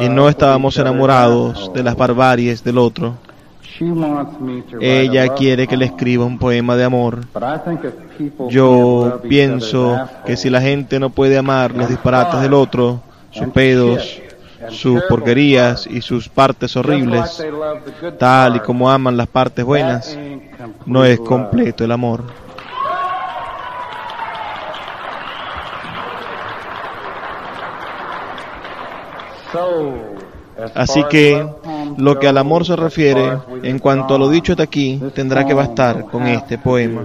Y 0.00 0.08
no 0.08 0.28
estábamos 0.28 0.78
enamorados 0.78 1.72
de 1.74 1.82
las 1.82 1.96
barbaries 1.96 2.62
del 2.62 2.78
otro. 2.78 3.14
Ella 4.80 5.28
quiere 5.34 5.66
que 5.66 5.76
le 5.76 5.84
escriba 5.84 6.24
un 6.24 6.38
poema 6.38 6.76
de 6.76 6.84
amor. 6.84 7.20
Yo 8.48 9.20
pienso 9.28 10.08
que 10.24 10.36
si 10.36 10.50
la 10.50 10.60
gente 10.60 10.98
no 10.98 11.10
puede 11.10 11.36
amar 11.38 11.74
los 11.74 11.88
disparates 11.88 12.40
del 12.40 12.54
otro, 12.54 13.00
sus 13.30 13.48
pedos, 13.48 14.20
sus 14.70 15.02
porquerías 15.08 15.86
y 15.86 16.00
sus 16.00 16.28
partes 16.28 16.76
horribles, 16.76 17.44
tal 18.18 18.56
y 18.56 18.60
como 18.60 18.90
aman 18.90 19.16
las 19.16 19.28
partes 19.28 19.64
buenas, 19.64 20.18
no 20.86 21.04
es 21.04 21.20
completo 21.20 21.84
el 21.84 21.92
amor. 21.92 22.24
Así 30.74 31.04
que 31.08 31.46
lo 31.96 32.18
que 32.18 32.28
al 32.28 32.38
amor 32.38 32.66
se 32.66 32.76
refiere, 32.76 33.38
en 33.62 33.78
cuanto 33.78 34.14
a 34.14 34.18
lo 34.18 34.28
dicho 34.28 34.52
hasta 34.52 34.64
aquí, 34.64 35.00
tendrá 35.14 35.46
que 35.46 35.54
bastar 35.54 36.04
con 36.06 36.26
este 36.26 36.58
poema. 36.58 37.02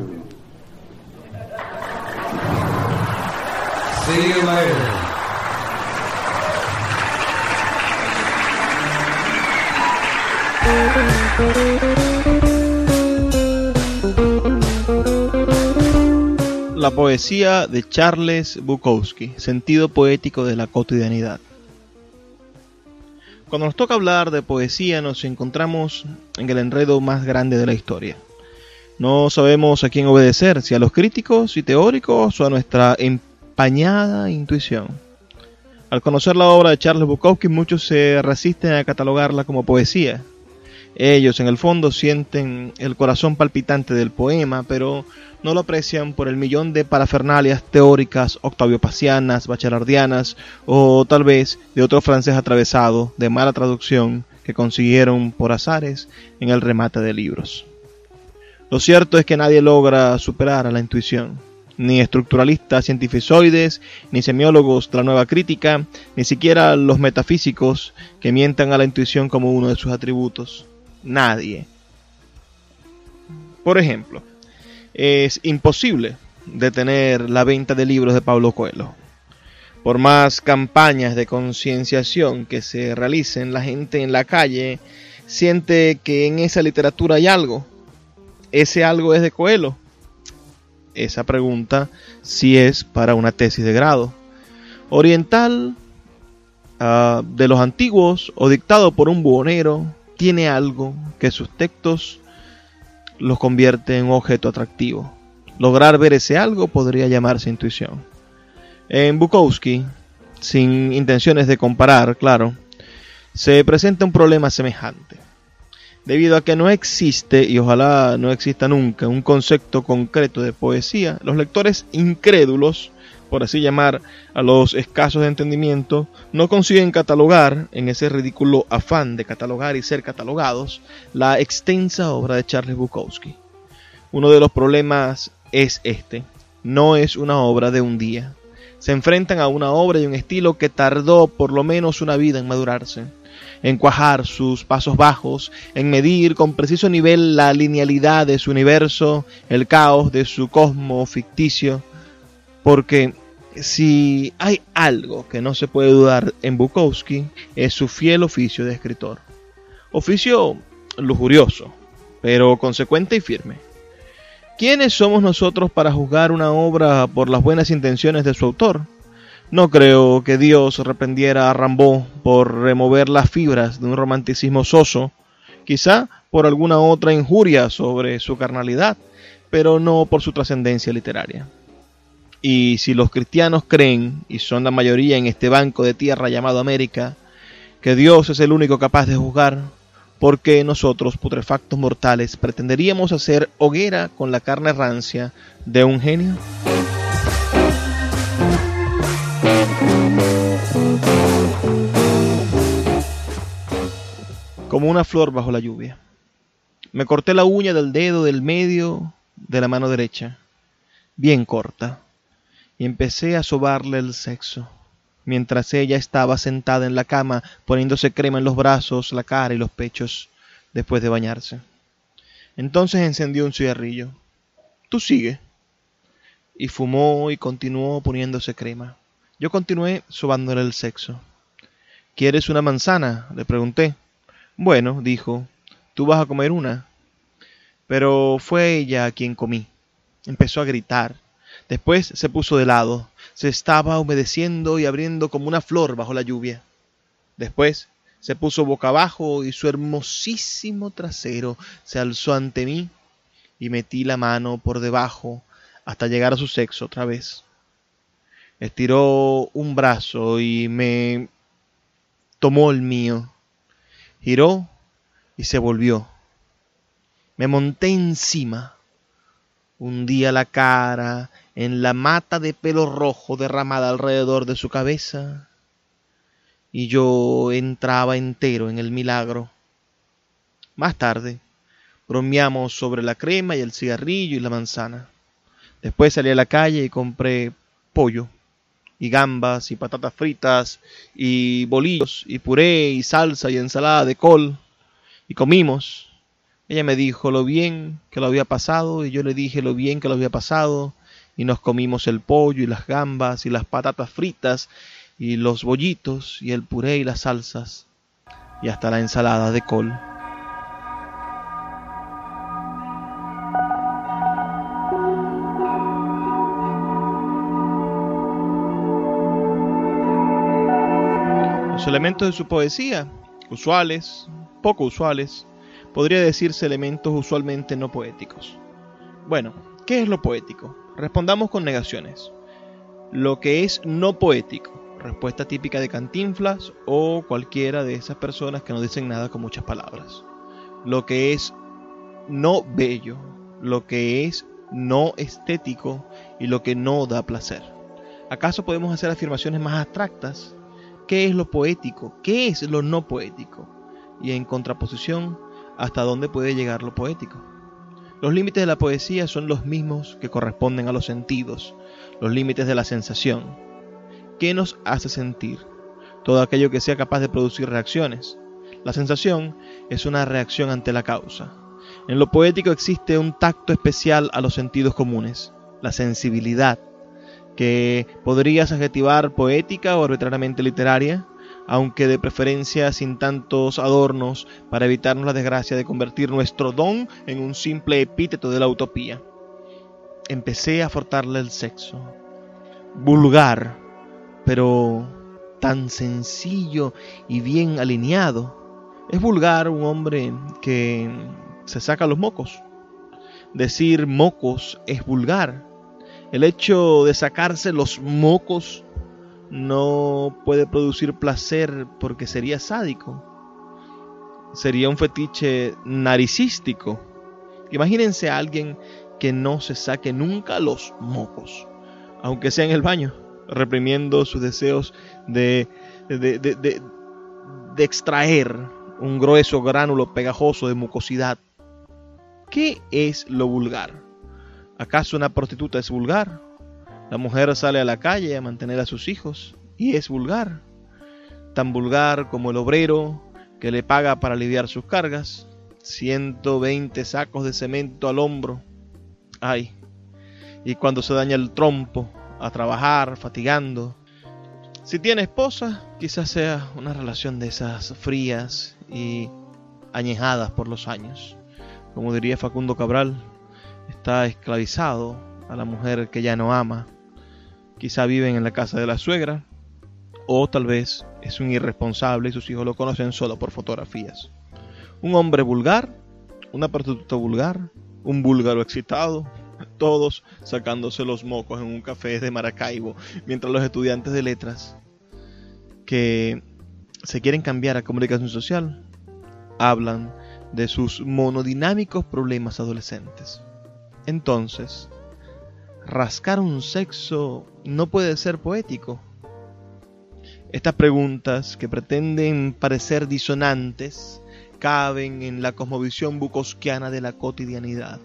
La 16.76 16.92
poesía 16.92 17.66
de 17.66 17.82
Charles 17.90 18.60
Bukowski, 18.62 19.32
sentido 19.38 19.90
poético 19.90 20.46
de 20.46 20.56
la 20.56 20.68
cotidianidad. 20.68 21.40
Cuando 23.50 23.66
nos 23.66 23.76
toca 23.76 23.96
hablar 23.96 24.30
de 24.30 24.44
poesía 24.44 25.02
nos 25.02 25.24
encontramos 25.26 26.06
en 26.38 26.48
el 26.52 26.60
enredo 26.60 27.02
más 27.02 27.26
grande 27.26 27.58
de 27.58 27.66
la 27.66 27.74
historia. 27.74 28.16
No 29.00 29.32
sabemos 29.32 29.84
a 29.84 29.90
quién 29.90 30.06
obedecer, 30.06 30.62
si 30.62 30.76
a 30.76 30.80
los 30.80 30.92
críticos 30.92 31.58
y 31.58 31.64
teóricos 31.64 32.40
o 32.40 32.46
a 32.46 32.52
nuestra 32.52 32.96
empañada 33.00 34.30
intuición. 34.30 34.88
Al 35.90 36.04
conocer 36.04 36.36
la 36.36 36.50
obra 36.50 36.70
de 36.70 36.78
Charles 36.78 37.08
Bukowski 37.08 37.48
muchos 37.48 37.88
se 37.88 38.22
resisten 38.22 38.74
a 38.74 38.84
catalogarla 38.84 39.46
como 39.46 39.64
poesía, 39.64 40.22
ellos 40.96 41.40
en 41.40 41.48
el 41.48 41.58
fondo 41.58 41.92
sienten 41.92 42.74
el 42.78 42.96
corazón 42.96 43.36
palpitante 43.36 43.94
del 43.94 44.12
poema, 44.12 44.64
pero 44.64 45.06
no 45.42 45.54
lo 45.54 45.62
aprecian 45.62 46.14
por 46.14 46.28
el 46.28 46.38
millón 46.38 46.72
de 46.72 46.86
parafernalias 46.86 47.64
teóricas 47.64 48.38
octaviopasianas, 48.42 49.48
bachelardianas 49.48 50.38
o 50.66 51.06
tal 51.06 51.24
vez 51.24 51.60
de 51.76 51.82
otro 51.82 52.00
francés 52.02 52.36
atravesado 52.36 53.14
de 53.18 53.30
mala 53.30 53.54
traducción 53.54 54.24
que 54.44 54.54
consiguieron 54.54 55.32
por 55.32 55.52
azares 55.52 56.10
en 56.40 56.50
el 56.50 56.62
remate 56.62 57.00
de 57.00 57.14
libros. 57.14 57.66
Lo 58.70 58.80
cierto 58.80 59.18
es 59.18 59.26
que 59.26 59.38
nadie 59.38 59.62
logra 59.62 60.18
superar 60.20 60.68
a 60.68 60.72
la 60.72 60.80
intuición, 60.80 61.40
ni 61.78 62.02
estructuralistas 62.02 62.86
cientificoides, 62.86 63.82
ni 64.12 64.22
semiólogos 64.22 64.92
de 64.92 64.98
la 64.98 65.04
nueva 65.04 65.26
crítica, 65.26 65.86
ni 66.16 66.24
siquiera 66.24 66.76
los 66.76 67.00
metafísicos 67.00 67.94
que 68.20 68.32
mientan 68.32 68.74
a 68.74 68.78
la 68.78 68.84
intuición 68.84 69.28
como 69.28 69.52
uno 69.52 69.70
de 69.70 69.76
sus 69.76 69.92
atributos 69.92 70.66
nadie. 71.04 71.66
Por 73.64 73.78
ejemplo, 73.78 74.22
es 74.94 75.40
imposible 75.44 76.18
detener 76.46 77.30
la 77.30 77.44
venta 77.44 77.76
de 77.76 77.86
libros 77.86 78.14
de 78.14 78.22
Pablo 78.22 78.52
Coelho. 78.52 78.94
Por 79.84 79.98
más 79.98 80.42
campañas 80.42 81.16
de 81.16 81.26
concienciación 81.26 82.46
que 82.46 82.62
se 82.62 82.96
realicen, 82.96 83.54
la 83.54 83.62
gente 83.62 84.02
en 84.02 84.12
la 84.12 84.24
calle 84.24 84.80
siente 85.26 86.00
que 86.04 86.28
en 86.28 86.40
esa 86.40 86.62
literatura 86.62 87.16
hay 87.16 87.28
algo. 87.28 87.66
¿Ese 88.52 88.84
algo 88.84 89.14
es 89.14 89.22
de 89.22 89.32
Coelho? 89.32 89.76
Esa 90.94 91.24
pregunta 91.24 91.90
si 92.22 92.58
es 92.58 92.84
para 92.84 93.16
una 93.16 93.32
tesis 93.32 93.66
de 93.66 93.74
grado. 93.74 94.14
Oriental, 94.90 95.76
ah, 96.80 97.24
de 97.26 97.48
los 97.48 97.60
antiguos 97.60 98.32
o 98.36 98.48
dictado 98.48 98.92
por 98.92 99.10
un 99.10 99.24
buhonero 99.24 99.86
tiene 100.18 100.48
algo 100.48 100.94
que 101.20 101.32
sus 101.32 101.50
textos 101.50 102.20
los 103.20 103.40
convierte 103.40 103.98
en 103.98 104.10
objeto 104.10 104.50
atractivo. 104.50 105.14
Lograr 105.60 105.98
ver 105.98 106.14
ese 106.14 106.38
algo 106.38 106.68
podría 106.68 107.08
llamarse 107.08 107.50
intuición. 107.50 108.04
En 108.90 109.20
Bukowski, 109.20 109.84
sin 110.40 110.94
intenciones 110.94 111.48
de 111.48 111.58
comparar, 111.58 112.18
claro, 112.18 112.56
se 113.34 113.64
presenta 113.64 114.06
un 114.06 114.12
problema 114.12 114.50
semejante. 114.50 115.18
Debido 116.06 116.36
a 116.36 116.44
que 116.44 116.56
no 116.56 116.70
existe, 116.70 117.44
y 117.46 117.58
ojalá 117.60 118.18
no 118.20 118.32
exista 118.32 118.68
nunca, 118.68 119.08
un 119.08 119.22
concepto 119.22 119.84
concreto 119.84 120.42
de 120.42 120.52
poesía, 120.52 121.18
los 121.24 121.38
lectores 121.38 121.86
incrédulos 121.94 122.92
por 123.34 123.42
así 123.42 123.62
llamar, 123.62 124.00
a 124.36 124.44
los 124.44 124.76
escasos 124.76 125.24
de 125.24 125.28
entendimiento, 125.28 126.08
no 126.34 126.48
consiguen 126.48 126.92
catalogar, 126.92 127.68
en 127.72 127.90
ese 127.90 128.08
ridículo 128.08 128.68
afán 128.70 129.16
de 129.16 129.26
catalogar 129.26 129.76
y 129.76 129.82
ser 129.82 130.04
catalogados, 130.04 130.82
la 131.16 131.40
extensa 131.40 132.12
obra 132.12 132.36
de 132.36 132.46
Charles 132.46 132.76
Bukowski. 132.76 133.34
Uno 134.12 134.30
de 134.30 134.40
los 134.40 134.52
problemas 134.52 135.32
es 135.52 135.82
este, 135.84 136.22
no 136.62 136.96
es 136.96 137.16
una 137.16 137.40
obra 137.40 137.72
de 137.72 137.82
un 137.82 137.98
día. 137.98 138.36
Se 138.78 138.92
enfrentan 138.92 139.40
a 139.40 139.48
una 139.48 139.72
obra 139.72 140.00
y 140.00 140.06
un 140.06 140.14
estilo 140.14 140.60
que 140.60 140.70
tardó 140.70 141.26
por 141.26 141.52
lo 141.52 141.64
menos 141.64 142.04
una 142.04 142.18
vida 142.18 142.38
en 142.38 142.48
madurarse, 142.48 143.06
en 143.64 143.80
cuajar 143.80 144.28
sus 144.28 144.64
pasos 144.64 144.96
bajos, 144.96 145.52
en 145.74 145.90
medir 145.90 146.36
con 146.36 146.54
preciso 146.54 146.88
nivel 146.88 147.36
la 147.36 147.52
linealidad 147.52 148.28
de 148.28 148.38
su 148.38 148.52
universo, 148.52 149.26
el 149.50 149.66
caos 149.66 150.12
de 150.12 150.24
su 150.24 150.50
cosmo 150.50 151.04
ficticio, 151.08 151.82
porque 152.62 153.14
si 153.62 154.34
hay 154.40 154.62
algo 154.74 155.28
que 155.28 155.42
no 155.42 155.54
se 155.54 155.68
puede 155.68 155.92
dudar 155.92 156.34
en 156.42 156.58
Bukowski, 156.58 157.26
es 157.56 157.74
su 157.74 157.88
fiel 157.88 158.24
oficio 158.24 158.66
de 158.66 158.74
escritor. 158.74 159.20
Oficio 159.92 160.58
lujurioso, 160.98 161.74
pero 162.22 162.58
consecuente 162.58 163.16
y 163.16 163.22
firme. 163.22 163.58
¿Quiénes 164.58 164.94
somos 164.94 165.22
nosotros 165.22 165.72
para 165.72 165.92
juzgar 165.92 166.32
una 166.32 166.52
obra 166.52 167.08
por 167.08 167.30
las 167.30 167.42
buenas 167.42 167.72
intenciones 167.72 168.24
de 168.24 168.34
su 168.34 168.46
autor? 168.46 168.82
No 169.52 169.70
creo 169.70 170.24
que 170.24 170.38
Dios 170.38 170.80
reprendiera 170.80 171.50
a 171.50 171.54
Rambaud 171.54 172.04
por 172.24 172.62
remover 172.62 173.10
las 173.10 173.30
fibras 173.30 173.80
de 173.80 173.88
un 173.88 173.98
romanticismo 173.98 174.64
soso, 174.64 175.12
quizá 175.66 176.10
por 176.32 176.46
alguna 176.46 176.80
otra 176.80 177.14
injuria 177.14 177.70
sobre 177.70 178.20
su 178.20 178.38
carnalidad, 178.38 178.98
pero 179.50 179.80
no 179.80 180.06
por 180.06 180.22
su 180.22 180.32
trascendencia 180.32 180.94
literaria. 180.94 181.48
Y 182.46 182.78
si 182.80 182.94
los 182.94 183.10
cristianos 183.10 183.64
creen, 183.66 184.26
y 184.28 184.40
son 184.40 184.66
la 184.66 184.72
mayoría 184.72 185.16
en 185.16 185.28
este 185.28 185.48
banco 185.48 185.82
de 185.82 185.94
tierra 185.94 186.28
llamado 186.28 186.60
América, 186.60 187.16
que 187.80 187.96
Dios 187.96 188.30
es 188.30 188.42
el 188.42 188.52
único 188.52 188.78
capaz 188.78 189.06
de 189.06 189.16
juzgar, 189.16 189.62
¿por 190.20 190.40
qué 190.40 190.62
nosotros, 190.66 191.16
putrefactos 191.16 191.80
mortales, 191.80 192.36
pretenderíamos 192.36 193.14
hacer 193.14 193.50
hoguera 193.60 194.10
con 194.10 194.32
la 194.32 194.42
carne 194.42 194.74
rancia 194.74 195.32
de 195.66 195.86
un 195.86 196.02
genio? 196.02 196.36
Como 204.68 204.90
una 204.90 205.06
flor 205.06 205.32
bajo 205.32 205.50
la 205.54 205.60
lluvia. 205.60 205.98
Me 206.92 207.06
corté 207.06 207.34
la 207.34 207.46
uña 207.46 207.74
del 207.74 207.94
dedo 207.94 208.26
del 208.26 208.42
medio 208.42 209.14
de 209.38 209.62
la 209.62 209.70
mano 209.70 209.88
derecha, 209.88 210.40
bien 211.16 211.46
corta, 211.46 212.03
y 212.78 212.86
empecé 212.86 213.36
a 213.36 213.44
sobarle 213.44 214.00
el 214.00 214.14
sexo, 214.14 214.70
mientras 215.26 215.74
ella 215.74 215.98
estaba 215.98 216.38
sentada 216.38 216.86
en 216.86 216.96
la 216.96 217.04
cama 217.04 217.44
poniéndose 217.66 218.12
crema 218.12 218.40
en 218.40 218.44
los 218.44 218.56
brazos, 218.56 219.14
la 219.14 219.24
cara 219.24 219.54
y 219.54 219.58
los 219.58 219.72
pechos 219.72 220.30
después 220.74 221.02
de 221.02 221.10
bañarse. 221.10 221.60
Entonces 222.58 223.02
encendió 223.02 223.46
un 223.46 223.54
cigarrillo. 223.54 224.10
Tú 224.90 225.00
sigue. 225.00 225.40
Y 226.56 226.68
fumó 226.68 227.32
y 227.32 227.38
continuó 227.38 228.02
poniéndose 228.02 228.54
crema. 228.54 228.98
Yo 229.40 229.50
continué 229.50 230.04
sobándole 230.08 230.62
el 230.62 230.74
sexo. 230.74 231.20
¿Quieres 232.16 232.50
una 232.50 232.62
manzana? 232.62 233.28
le 233.36 233.44
pregunté. 233.44 233.96
Bueno, 234.56 235.02
dijo, 235.02 235.48
tú 235.96 236.06
vas 236.06 236.22
a 236.22 236.28
comer 236.28 236.52
una. 236.52 236.86
Pero 237.88 238.38
fue 238.40 238.78
ella 238.78 239.06
a 239.06 239.12
quien 239.12 239.34
comí. 239.34 239.66
Empezó 240.26 240.62
a 240.62 240.66
gritar. 240.66 241.16
Después 241.70 242.12
se 242.14 242.30
puso 242.30 242.58
de 242.58 242.66
lado. 242.66 243.10
Se 243.34 243.50
estaba 243.50 244.00
humedeciendo 244.00 244.80
y 244.80 244.86
abriendo 244.86 245.30
como 245.30 245.48
una 245.48 245.62
flor 245.62 245.96
bajo 245.96 246.14
la 246.14 246.22
lluvia. 246.22 246.62
Después 247.38 247.88
se 248.20 248.36
puso 248.36 248.66
boca 248.66 248.90
abajo 248.90 249.44
y 249.44 249.52
su 249.52 249.68
hermosísimo 249.68 250.92
trasero 250.92 251.58
se 251.84 252.00
alzó 252.00 252.34
ante 252.34 252.66
mí 252.66 252.90
y 253.60 253.70
metí 253.70 254.04
la 254.04 254.18
mano 254.18 254.58
por 254.58 254.80
debajo 254.80 255.44
hasta 255.86 256.08
llegar 256.08 256.34
a 256.34 256.38
su 256.38 256.48
sexo 256.48 256.86
otra 256.86 257.06
vez. 257.06 257.44
Estiró 258.60 259.50
un 259.54 259.76
brazo 259.76 260.40
y 260.40 260.70
me 260.70 261.28
tomó 262.40 262.72
el 262.72 262.82
mío, 262.82 263.30
giró 264.22 264.70
y 265.36 265.44
se 265.44 265.58
volvió. 265.58 266.08
Me 267.36 267.48
monté 267.48 267.90
encima, 267.90 268.76
hundí 269.80 270.22
la 270.32 270.46
cara 270.46 271.30
en 271.56 271.82
la 271.82 271.94
mata 271.94 272.40
de 272.40 272.54
pelo 272.54 272.86
rojo 272.86 273.38
derramada 273.38 273.90
alrededor 273.90 274.46
de 274.46 274.56
su 274.56 274.70
cabeza 274.70 275.50
y 276.72 276.88
yo 276.88 277.52
entraba 277.52 278.18
entero 278.18 278.70
en 278.70 278.80
el 278.80 278.92
milagro. 278.92 279.50
Más 280.76 280.96
tarde, 280.96 281.40
bromeamos 282.08 282.76
sobre 282.76 283.04
la 283.04 283.14
crema 283.14 283.56
y 283.56 283.62
el 283.62 283.72
cigarrillo 283.72 284.38
y 284.38 284.40
la 284.40 284.50
manzana. 284.50 285.08
Después 285.84 286.16
salí 286.16 286.32
a 286.32 286.36
la 286.36 286.48
calle 286.48 286.84
y 286.84 286.90
compré 286.90 287.52
pollo, 287.94 288.28
y 288.98 289.10
gambas, 289.10 289.70
y 289.70 289.76
patatas 289.76 290.14
fritas, 290.14 290.80
y 291.14 291.66
bolillos, 291.66 292.24
y 292.26 292.40
puré, 292.40 292.90
y 292.90 293.04
salsa, 293.04 293.52
y 293.52 293.58
ensalada 293.58 294.06
de 294.06 294.16
col. 294.16 294.58
Y 295.28 295.36
comimos. 295.36 296.10
Ella 296.70 296.84
me 296.84 296.96
dijo 296.96 297.30
lo 297.30 297.44
bien 297.44 298.00
que 298.10 298.20
lo 298.20 298.26
había 298.26 298.46
pasado, 298.46 299.06
y 299.06 299.12
yo 299.12 299.22
le 299.22 299.36
dije 299.36 299.62
lo 299.62 299.76
bien 299.76 300.00
que 300.00 300.08
lo 300.08 300.16
había 300.16 300.30
pasado, 300.30 300.94
y 301.36 301.46
nos 301.46 301.60
comimos 301.60 302.08
el 302.08 302.20
pollo, 302.20 302.64
y 302.64 302.68
las 302.68 302.88
gambas, 302.88 303.46
y 303.46 303.50
las 303.50 303.66
patatas 303.66 304.10
fritas, 304.10 304.70
y 305.18 305.38
los 305.38 305.64
bollitos 305.64 306.42
y 306.42 306.52
el 306.52 306.64
puré 306.64 306.98
y 306.98 307.04
las 307.04 307.22
salsas 307.22 307.88
y 308.62 308.70
hasta 308.70 308.90
la 308.90 309.00
ensalada 309.00 309.52
de 309.52 309.62
col. 309.62 309.94
Los 321.72 321.88
elementos 321.88 322.30
de 322.30 322.32
su 322.32 322.48
poesía, 322.48 323.12
usuales, 323.50 324.28
poco 324.62 324.86
usuales, 324.86 325.46
podría 325.94 326.22
decirse 326.22 326.66
elementos 326.66 327.14
usualmente 327.14 327.76
no 327.76 327.92
poéticos. 327.92 328.58
Bueno, 329.28 329.54
¿qué 329.86 330.02
es 330.02 330.08
lo 330.08 330.22
poético? 330.22 330.83
Respondamos 330.96 331.50
con 331.50 331.64
negaciones. 331.64 332.32
Lo 333.12 333.40
que 333.40 333.64
es 333.64 333.82
no 333.84 334.20
poético 334.20 334.84
respuesta 335.04 335.46
típica 335.46 335.80
de 335.80 335.90
Cantinflas 335.90 336.74
o 336.86 337.24
cualquiera 337.28 337.84
de 337.84 337.94
esas 337.94 338.16
personas 338.16 338.64
que 338.64 338.74
no 338.74 338.82
dicen 338.82 339.08
nada 339.08 339.30
con 339.30 339.42
muchas 339.42 339.66
palabras. 339.66 340.24
Lo 340.86 341.06
que 341.06 341.34
es 341.34 341.54
no 342.28 342.64
bello, 342.76 343.18
lo 343.62 343.86
que 343.86 344.26
es 344.26 344.48
no 344.72 345.14
estético 345.18 346.06
y 346.40 346.48
lo 346.48 346.64
que 346.64 346.76
no 346.76 347.06
da 347.06 347.26
placer. 347.26 347.62
¿Acaso 348.32 348.66
podemos 348.66 348.94
hacer 348.94 349.12
afirmaciones 349.12 349.62
más 349.62 349.76
abstractas? 349.76 350.56
¿Qué 351.08 351.26
es 351.26 351.36
lo 351.36 351.52
poético? 351.52 352.16
¿Qué 352.24 352.48
es 352.48 352.64
lo 352.64 352.82
no 352.82 353.08
poético? 353.08 353.68
Y 354.22 354.32
en 354.32 354.46
contraposición, 354.46 355.38
¿hasta 355.78 356.02
dónde 356.02 356.30
puede 356.30 356.56
llegar 356.56 356.82
lo 356.82 356.96
poético? 356.96 357.53
Los 358.24 358.34
límites 358.34 358.62
de 358.62 358.68
la 358.68 358.78
poesía 358.78 359.28
son 359.28 359.48
los 359.48 359.66
mismos 359.66 360.18
que 360.22 360.30
corresponden 360.30 360.88
a 360.88 360.94
los 360.94 361.06
sentidos, 361.06 361.76
los 362.22 362.32
límites 362.32 362.66
de 362.66 362.74
la 362.74 362.86
sensación, 362.86 363.58
¿Qué 364.40 364.54
nos 364.54 364.80
hace 364.86 365.10
sentir? 365.10 365.60
Todo 366.24 366.42
aquello 366.42 366.72
que 366.72 366.80
sea 366.80 366.96
capaz 366.96 367.20
de 367.20 367.28
producir 367.28 367.70
reacciones. 367.70 368.40
La 368.86 368.94
sensación 368.94 369.58
es 369.90 370.06
una 370.06 370.24
reacción 370.24 370.70
ante 370.70 370.94
la 370.94 371.04
causa. 371.04 371.54
En 372.08 372.18
lo 372.18 372.32
poético 372.32 372.72
existe 372.72 373.18
un 373.18 373.38
tacto 373.38 373.74
especial 373.74 374.30
a 374.32 374.40
los 374.40 374.54
sentidos 374.54 374.96
comunes, 374.96 375.54
la 375.82 375.92
sensibilidad, 375.92 376.80
que 377.58 378.08
podrías 378.24 378.72
adjetivar 378.72 379.36
poética 379.36 379.98
o 379.98 380.06
arbitrariamente 380.06 380.64
literaria, 380.64 381.28
aunque 381.68 382.08
de 382.08 382.20
preferencia 382.20 382.92
sin 382.92 383.18
tantos 383.18 383.80
adornos 383.80 384.48
para 384.70 384.86
evitarnos 384.86 385.26
la 385.26 385.34
desgracia 385.34 385.78
de 385.78 385.86
convertir 385.86 386.30
nuestro 386.30 386.72
don 386.72 387.08
en 387.28 387.42
un 387.42 387.56
simple 387.56 388.02
epíteto 388.02 388.50
de 388.50 388.60
la 388.60 388.68
utopía. 388.68 389.22
Empecé 390.30 390.84
a 390.84 390.90
fortarle 390.90 391.40
el 391.40 391.52
sexo. 391.52 392.00
Vulgar, 392.96 393.78
pero 394.46 395.08
tan 395.60 395.90
sencillo 395.90 396.94
y 397.28 397.40
bien 397.42 397.80
alineado. 397.80 398.56
Es 399.10 399.22
vulgar 399.22 399.70
un 399.70 399.84
hombre 399.84 400.34
que 400.62 401.10
se 401.66 401.80
saca 401.80 402.08
los 402.08 402.18
mocos. 402.18 402.62
Decir 403.54 404.08
mocos 404.08 404.82
es 404.88 405.06
vulgar. 405.06 405.66
El 406.32 406.44
hecho 406.44 407.06
de 407.06 407.14
sacarse 407.14 407.72
los 407.72 408.00
mocos 408.00 408.83
no 409.54 410.36
puede 410.46 410.66
producir 410.66 411.14
placer 411.14 411.86
porque 412.00 412.26
sería 412.26 412.58
sádico. 412.58 413.24
Sería 414.54 414.90
un 414.90 414.98
fetiche 414.98 415.76
naricístico. 415.86 417.00
Imagínense 417.70 418.32
a 418.32 418.38
alguien 418.40 418.80
que 419.20 419.32
no 419.32 419.62
se 419.62 419.76
saque 419.76 420.12
nunca 420.12 420.60
los 420.60 420.96
mocos, 421.00 421.68
aunque 422.24 422.50
sea 422.50 422.66
en 422.66 422.72
el 422.72 422.82
baño 422.82 423.14
reprimiendo 423.48 424.26
sus 424.26 424.42
deseos 424.42 424.92
de, 425.28 425.68
de, 426.10 426.82
extraer 427.78 428.58
un 429.00 429.20
grueso 429.20 429.62
gránulo 429.62 430.16
pegajoso 430.16 430.68
de 430.68 430.74
mucosidad. 430.74 431.38
¿Qué 432.50 432.82
es 432.90 433.30
lo 433.30 433.48
vulgar? 433.48 434.02
¿Acaso 434.80 435.16
una 435.16 435.30
prostituta 435.30 435.78
es 435.78 435.92
vulgar? 435.92 436.42
La 437.14 437.20
mujer 437.20 437.56
sale 437.56 437.80
a 437.80 437.86
la 437.86 438.00
calle 438.00 438.36
a 438.36 438.42
mantener 438.42 438.80
a 438.80 438.88
sus 438.88 439.08
hijos 439.08 439.56
y 439.78 439.98
es 439.98 440.10
vulgar. 440.10 440.64
Tan 441.54 441.72
vulgar 441.72 442.28
como 442.32 442.50
el 442.50 442.58
obrero 442.58 443.22
que 443.60 443.70
le 443.70 443.84
paga 443.84 444.20
para 444.20 444.34
aliviar 444.34 444.68
sus 444.68 444.86
cargas. 444.86 445.48
120 445.84 447.06
sacos 447.06 447.44
de 447.44 447.54
cemento 447.54 448.10
al 448.10 448.18
hombro. 448.18 448.64
Ay. 449.42 449.76
Y 450.66 450.74
cuando 450.74 451.04
se 451.04 451.14
daña 451.14 451.36
el 451.36 451.52
trompo, 451.52 452.10
a 452.40 452.50
trabajar, 452.50 453.16
fatigando. 453.16 453.96
Si 454.82 454.98
tiene 454.98 455.22
esposa, 455.22 455.84
quizás 456.00 456.32
sea 456.32 456.72
una 456.76 456.94
relación 456.94 457.38
de 457.38 457.46
esas 457.50 457.94
frías 457.96 458.76
y 458.90 459.30
añejadas 459.94 460.50
por 460.50 460.68
los 460.68 460.88
años. 460.88 461.38
Como 461.94 462.12
diría 462.12 462.38
Facundo 462.38 462.76
Cabral, 462.76 463.24
está 463.88 464.26
esclavizado 464.26 465.16
a 465.48 465.56
la 465.56 465.64
mujer 465.64 466.10
que 466.10 466.24
ya 466.24 466.36
no 466.36 466.52
ama. 466.56 466.88
Quizá 467.84 468.06
viven 468.06 468.38
en 468.38 468.46
la 468.46 468.52
casa 468.52 468.80
de 468.80 468.88
la 468.88 468.98
suegra, 468.98 469.44
o 470.26 470.50
tal 470.50 470.66
vez 470.66 471.06
es 471.22 471.42
un 471.42 471.52
irresponsable 471.52 472.30
y 472.30 472.32
sus 472.32 472.50
hijos 472.50 472.64
lo 472.64 472.76
conocen 472.76 473.12
solo 473.12 473.38
por 473.38 473.52
fotografías. 473.52 474.32
Un 475.02 475.16
hombre 475.16 475.44
vulgar, 475.44 475.94
una 476.54 476.70
prostituta 476.70 477.18
vulgar, 477.18 477.72
un 478.06 478.24
búlgaro 478.24 478.62
excitado, 478.62 479.30
todos 479.78 480.24
sacándose 480.44 481.04
los 481.04 481.26
mocos 481.26 481.60
en 481.60 481.68
un 481.68 481.82
café 481.82 482.22
de 482.22 482.32
Maracaibo, 482.32 482.96
mientras 483.26 483.52
los 483.52 483.62
estudiantes 483.62 484.14
de 484.14 484.24
letras 484.24 484.78
que 485.86 486.42
se 487.04 487.20
quieren 487.20 487.42
cambiar 487.42 487.76
a 487.76 487.84
comunicación 487.84 488.30
social 488.30 488.82
hablan 489.60 490.16
de 490.54 490.70
sus 490.70 491.02
monodinámicos 491.02 492.06
problemas 492.06 492.62
adolescentes. 492.62 493.42
Entonces, 494.06 494.90
¿rascar 495.86 496.40
un 496.40 496.62
sexo 496.62 497.50
no 497.66 497.88
puede 497.88 498.18
ser 498.18 498.40
poético? 498.40 499.00
Estas 500.52 500.76
preguntas, 500.76 501.58
que 501.58 501.68
pretenden 501.68 502.54
parecer 502.58 503.08
disonantes, 503.08 504.22
caben 504.60 505.24
en 505.24 505.42
la 505.42 505.54
cosmovisión 505.54 506.20
bukowskiana 506.20 506.92
de 506.92 507.02
la 507.02 507.14
cotidianidad. 507.14 508.00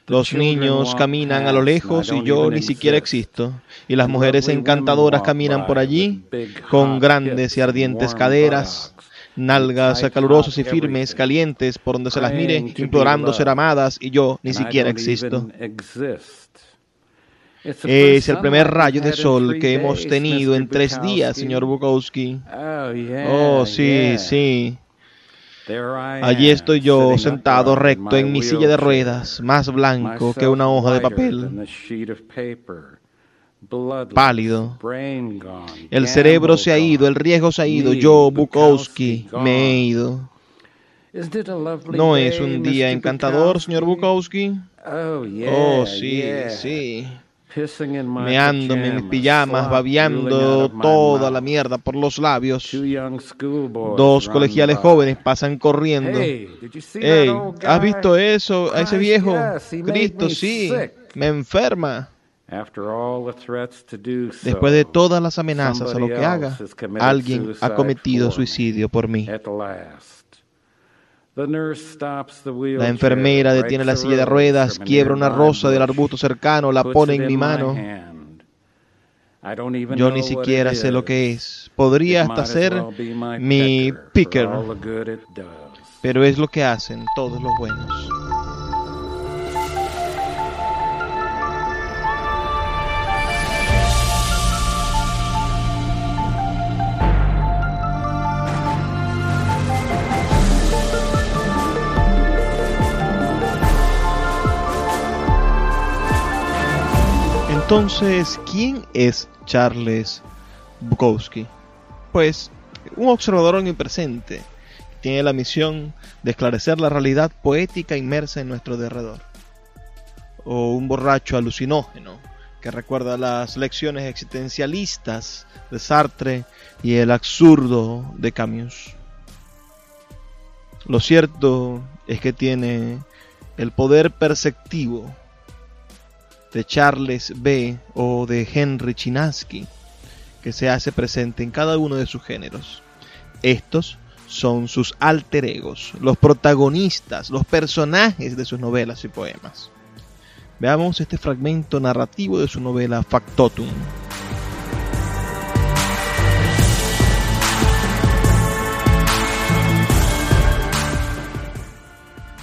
Los 0.08 0.32
niños 0.32 0.94
caminan 0.96 1.46
a 1.46 1.52
lo 1.52 1.62
lejos 1.62 2.10
y 2.12 2.24
yo 2.24 2.50
ni 2.50 2.62
siquiera 2.62 2.96
existo. 2.96 3.52
Y 3.86 3.94
las 3.94 4.08
mujeres 4.08 4.48
encantadoras 4.48 5.22
caminan 5.22 5.66
por 5.66 5.78
allí 5.78 6.24
con 6.70 6.98
grandes 6.98 7.56
y 7.56 7.60
ardientes 7.60 8.14
caderas, 8.14 8.94
nalgas 9.36 10.02
calurosas 10.12 10.58
y 10.58 10.64
firmes, 10.64 11.14
calientes 11.14 11.78
por 11.78 11.96
donde 11.96 12.10
se 12.10 12.20
las 12.20 12.32
mire, 12.32 12.56
implorando 12.76 13.32
ser 13.32 13.48
amadas 13.48 13.98
y 14.00 14.10
yo 14.10 14.40
ni 14.42 14.54
siquiera 14.54 14.90
existo. 14.90 15.46
Es 17.64 18.28
el 18.28 18.38
primer 18.38 18.68
rayo 18.70 19.00
de 19.00 19.12
sol 19.12 19.58
que 19.58 19.74
hemos 19.74 20.06
tenido 20.06 20.54
en 20.54 20.68
tres 20.68 21.00
días, 21.02 21.36
señor 21.36 21.64
Bukowski. 21.64 22.40
Oh, 23.30 23.66
sí, 23.66 24.16
sí. 24.18 24.78
Allí 26.22 26.50
estoy 26.50 26.80
yo 26.80 27.18
sentado 27.18 27.74
recto 27.74 28.16
en 28.16 28.32
mi 28.32 28.42
silla 28.42 28.68
de 28.68 28.76
ruedas, 28.76 29.40
más 29.42 29.70
blanco 29.70 30.32
que 30.34 30.48
una 30.48 30.68
hoja 30.68 30.94
de 30.94 31.00
papel, 31.00 31.66
pálido. 34.14 34.78
El 35.90 36.08
cerebro 36.08 36.56
se 36.56 36.72
ha 36.72 36.78
ido, 36.78 37.06
el 37.06 37.16
riesgo 37.16 37.52
se 37.52 37.62
ha 37.62 37.66
ido, 37.66 37.92
yo, 37.92 38.30
Bukowski, 38.30 39.28
me 39.42 39.72
he 39.72 39.78
ido. 39.80 40.30
¿No 41.90 42.16
es 42.16 42.40
un 42.40 42.62
día 42.62 42.90
encantador, 42.90 43.60
señor 43.60 43.84
Bukowski? 43.84 44.54
Oh, 44.86 45.84
sí, 45.86 46.22
sí 46.48 47.06
meándome 48.04 48.88
en 48.88 48.96
mis 48.96 49.04
pijamas, 49.04 49.70
babeando 49.70 50.70
toda 50.70 51.30
la 51.30 51.40
mierda 51.40 51.78
por 51.78 51.94
los 51.94 52.18
labios. 52.18 52.70
Dos 53.96 54.28
colegiales 54.28 54.78
jóvenes 54.78 55.16
pasan 55.16 55.58
corriendo. 55.58 56.18
Hey, 56.20 56.48
¿has 57.66 57.82
visto 57.82 58.16
eso? 58.16 58.72
A 58.74 58.82
ese 58.82 58.98
viejo. 58.98 59.34
Cristo, 59.84 60.28
sí, 60.28 60.72
me 61.14 61.26
enferma. 61.26 62.08
Después 64.42 64.72
de 64.72 64.84
todas 64.86 65.22
las 65.22 65.38
amenazas 65.38 65.94
a 65.94 65.98
lo 65.98 66.08
que 66.08 66.24
haga, 66.24 66.56
alguien 66.98 67.52
ha 67.60 67.74
cometido 67.74 68.30
suicidio 68.30 68.88
por 68.88 69.06
mí. 69.06 69.28
La 71.46 72.88
enfermera 72.88 73.55
detiene 73.55 73.85
la 73.85 73.94
silla 73.94 74.16
de 74.16 74.24
ruedas, 74.24 74.79
quiebra 74.81 75.14
una 75.14 75.29
rosa 75.29 75.70
del 75.70 75.83
arbusto 75.83 76.16
cercano, 76.16 76.72
la 76.72 76.83
pone 76.83 77.14
en 77.14 77.27
mi 77.27 77.37
mano. 77.37 77.77
Yo 79.94 80.11
ni 80.11 80.24
siquiera 80.24 80.74
sé 80.74 80.90
lo 80.90 81.05
que 81.05 81.31
es. 81.31 81.70
Podría 81.77 82.22
hasta 82.22 82.44
ser 82.44 82.83
mi 83.38 83.92
picker, 84.12 84.48
pero 86.03 86.24
es 86.24 86.38
lo 86.38 86.48
que 86.48 86.64
hacen 86.64 87.05
todos 87.14 87.40
los 87.40 87.53
buenos. 87.59 88.38
Entonces, 107.70 108.40
¿quién 108.50 108.87
es 108.94 109.28
Charles 109.44 110.22
Bukowski? 110.81 111.46
Pues 112.12 112.50
un 112.96 113.11
observador 113.11 113.57
omnipresente 113.57 114.40
tiene 115.02 115.22
la 115.22 115.35
misión 115.35 115.92
de 116.22 116.31
esclarecer 116.31 116.81
la 116.81 116.88
realidad 116.88 117.31
poética 117.42 117.94
inmersa 117.94 118.40
en 118.40 118.48
nuestro 118.48 118.78
derredor. 118.78 119.20
O 120.46 120.72
un 120.72 120.88
borracho 120.88 121.37
alucinógeno 121.37 122.18
que 122.62 122.70
recuerda 122.70 123.18
las 123.18 123.59
lecciones 123.59 124.04
existencialistas 124.04 125.46
de 125.70 125.78
Sartre 125.78 126.44
y 126.83 126.94
el 126.94 127.11
absurdo 127.11 128.14
de 128.16 128.33
Camus. 128.33 128.94
Lo 130.87 131.00
cierto 131.00 131.83
es 132.07 132.18
que 132.18 132.33
tiene 132.33 132.98
el 133.59 133.72
poder 133.72 134.11
perceptivo 134.11 135.14
de 136.52 136.64
Charles 136.64 137.32
B. 137.37 137.78
o 137.94 138.26
de 138.26 138.48
Henry 138.52 138.94
Chinaski, 138.94 139.66
que 140.42 140.52
se 140.52 140.68
hace 140.68 140.92
presente 140.92 141.42
en 141.42 141.50
cada 141.50 141.78
uno 141.78 141.96
de 141.96 142.06
sus 142.06 142.22
géneros. 142.22 142.82
Estos 143.42 143.98
son 144.26 144.68
sus 144.68 144.94
alter 145.00 145.44
egos, 145.44 145.92
los 146.00 146.16
protagonistas, 146.16 147.30
los 147.30 147.44
personajes 147.46 148.37
de 148.37 148.44
sus 148.44 148.61
novelas 148.61 149.04
y 149.04 149.08
poemas. 149.08 149.70
Veamos 150.61 151.00
este 151.00 151.18
fragmento 151.18 151.78
narrativo 151.80 152.38
de 152.38 152.48
su 152.48 152.61
novela 152.61 153.02
Factotum. 153.02 153.68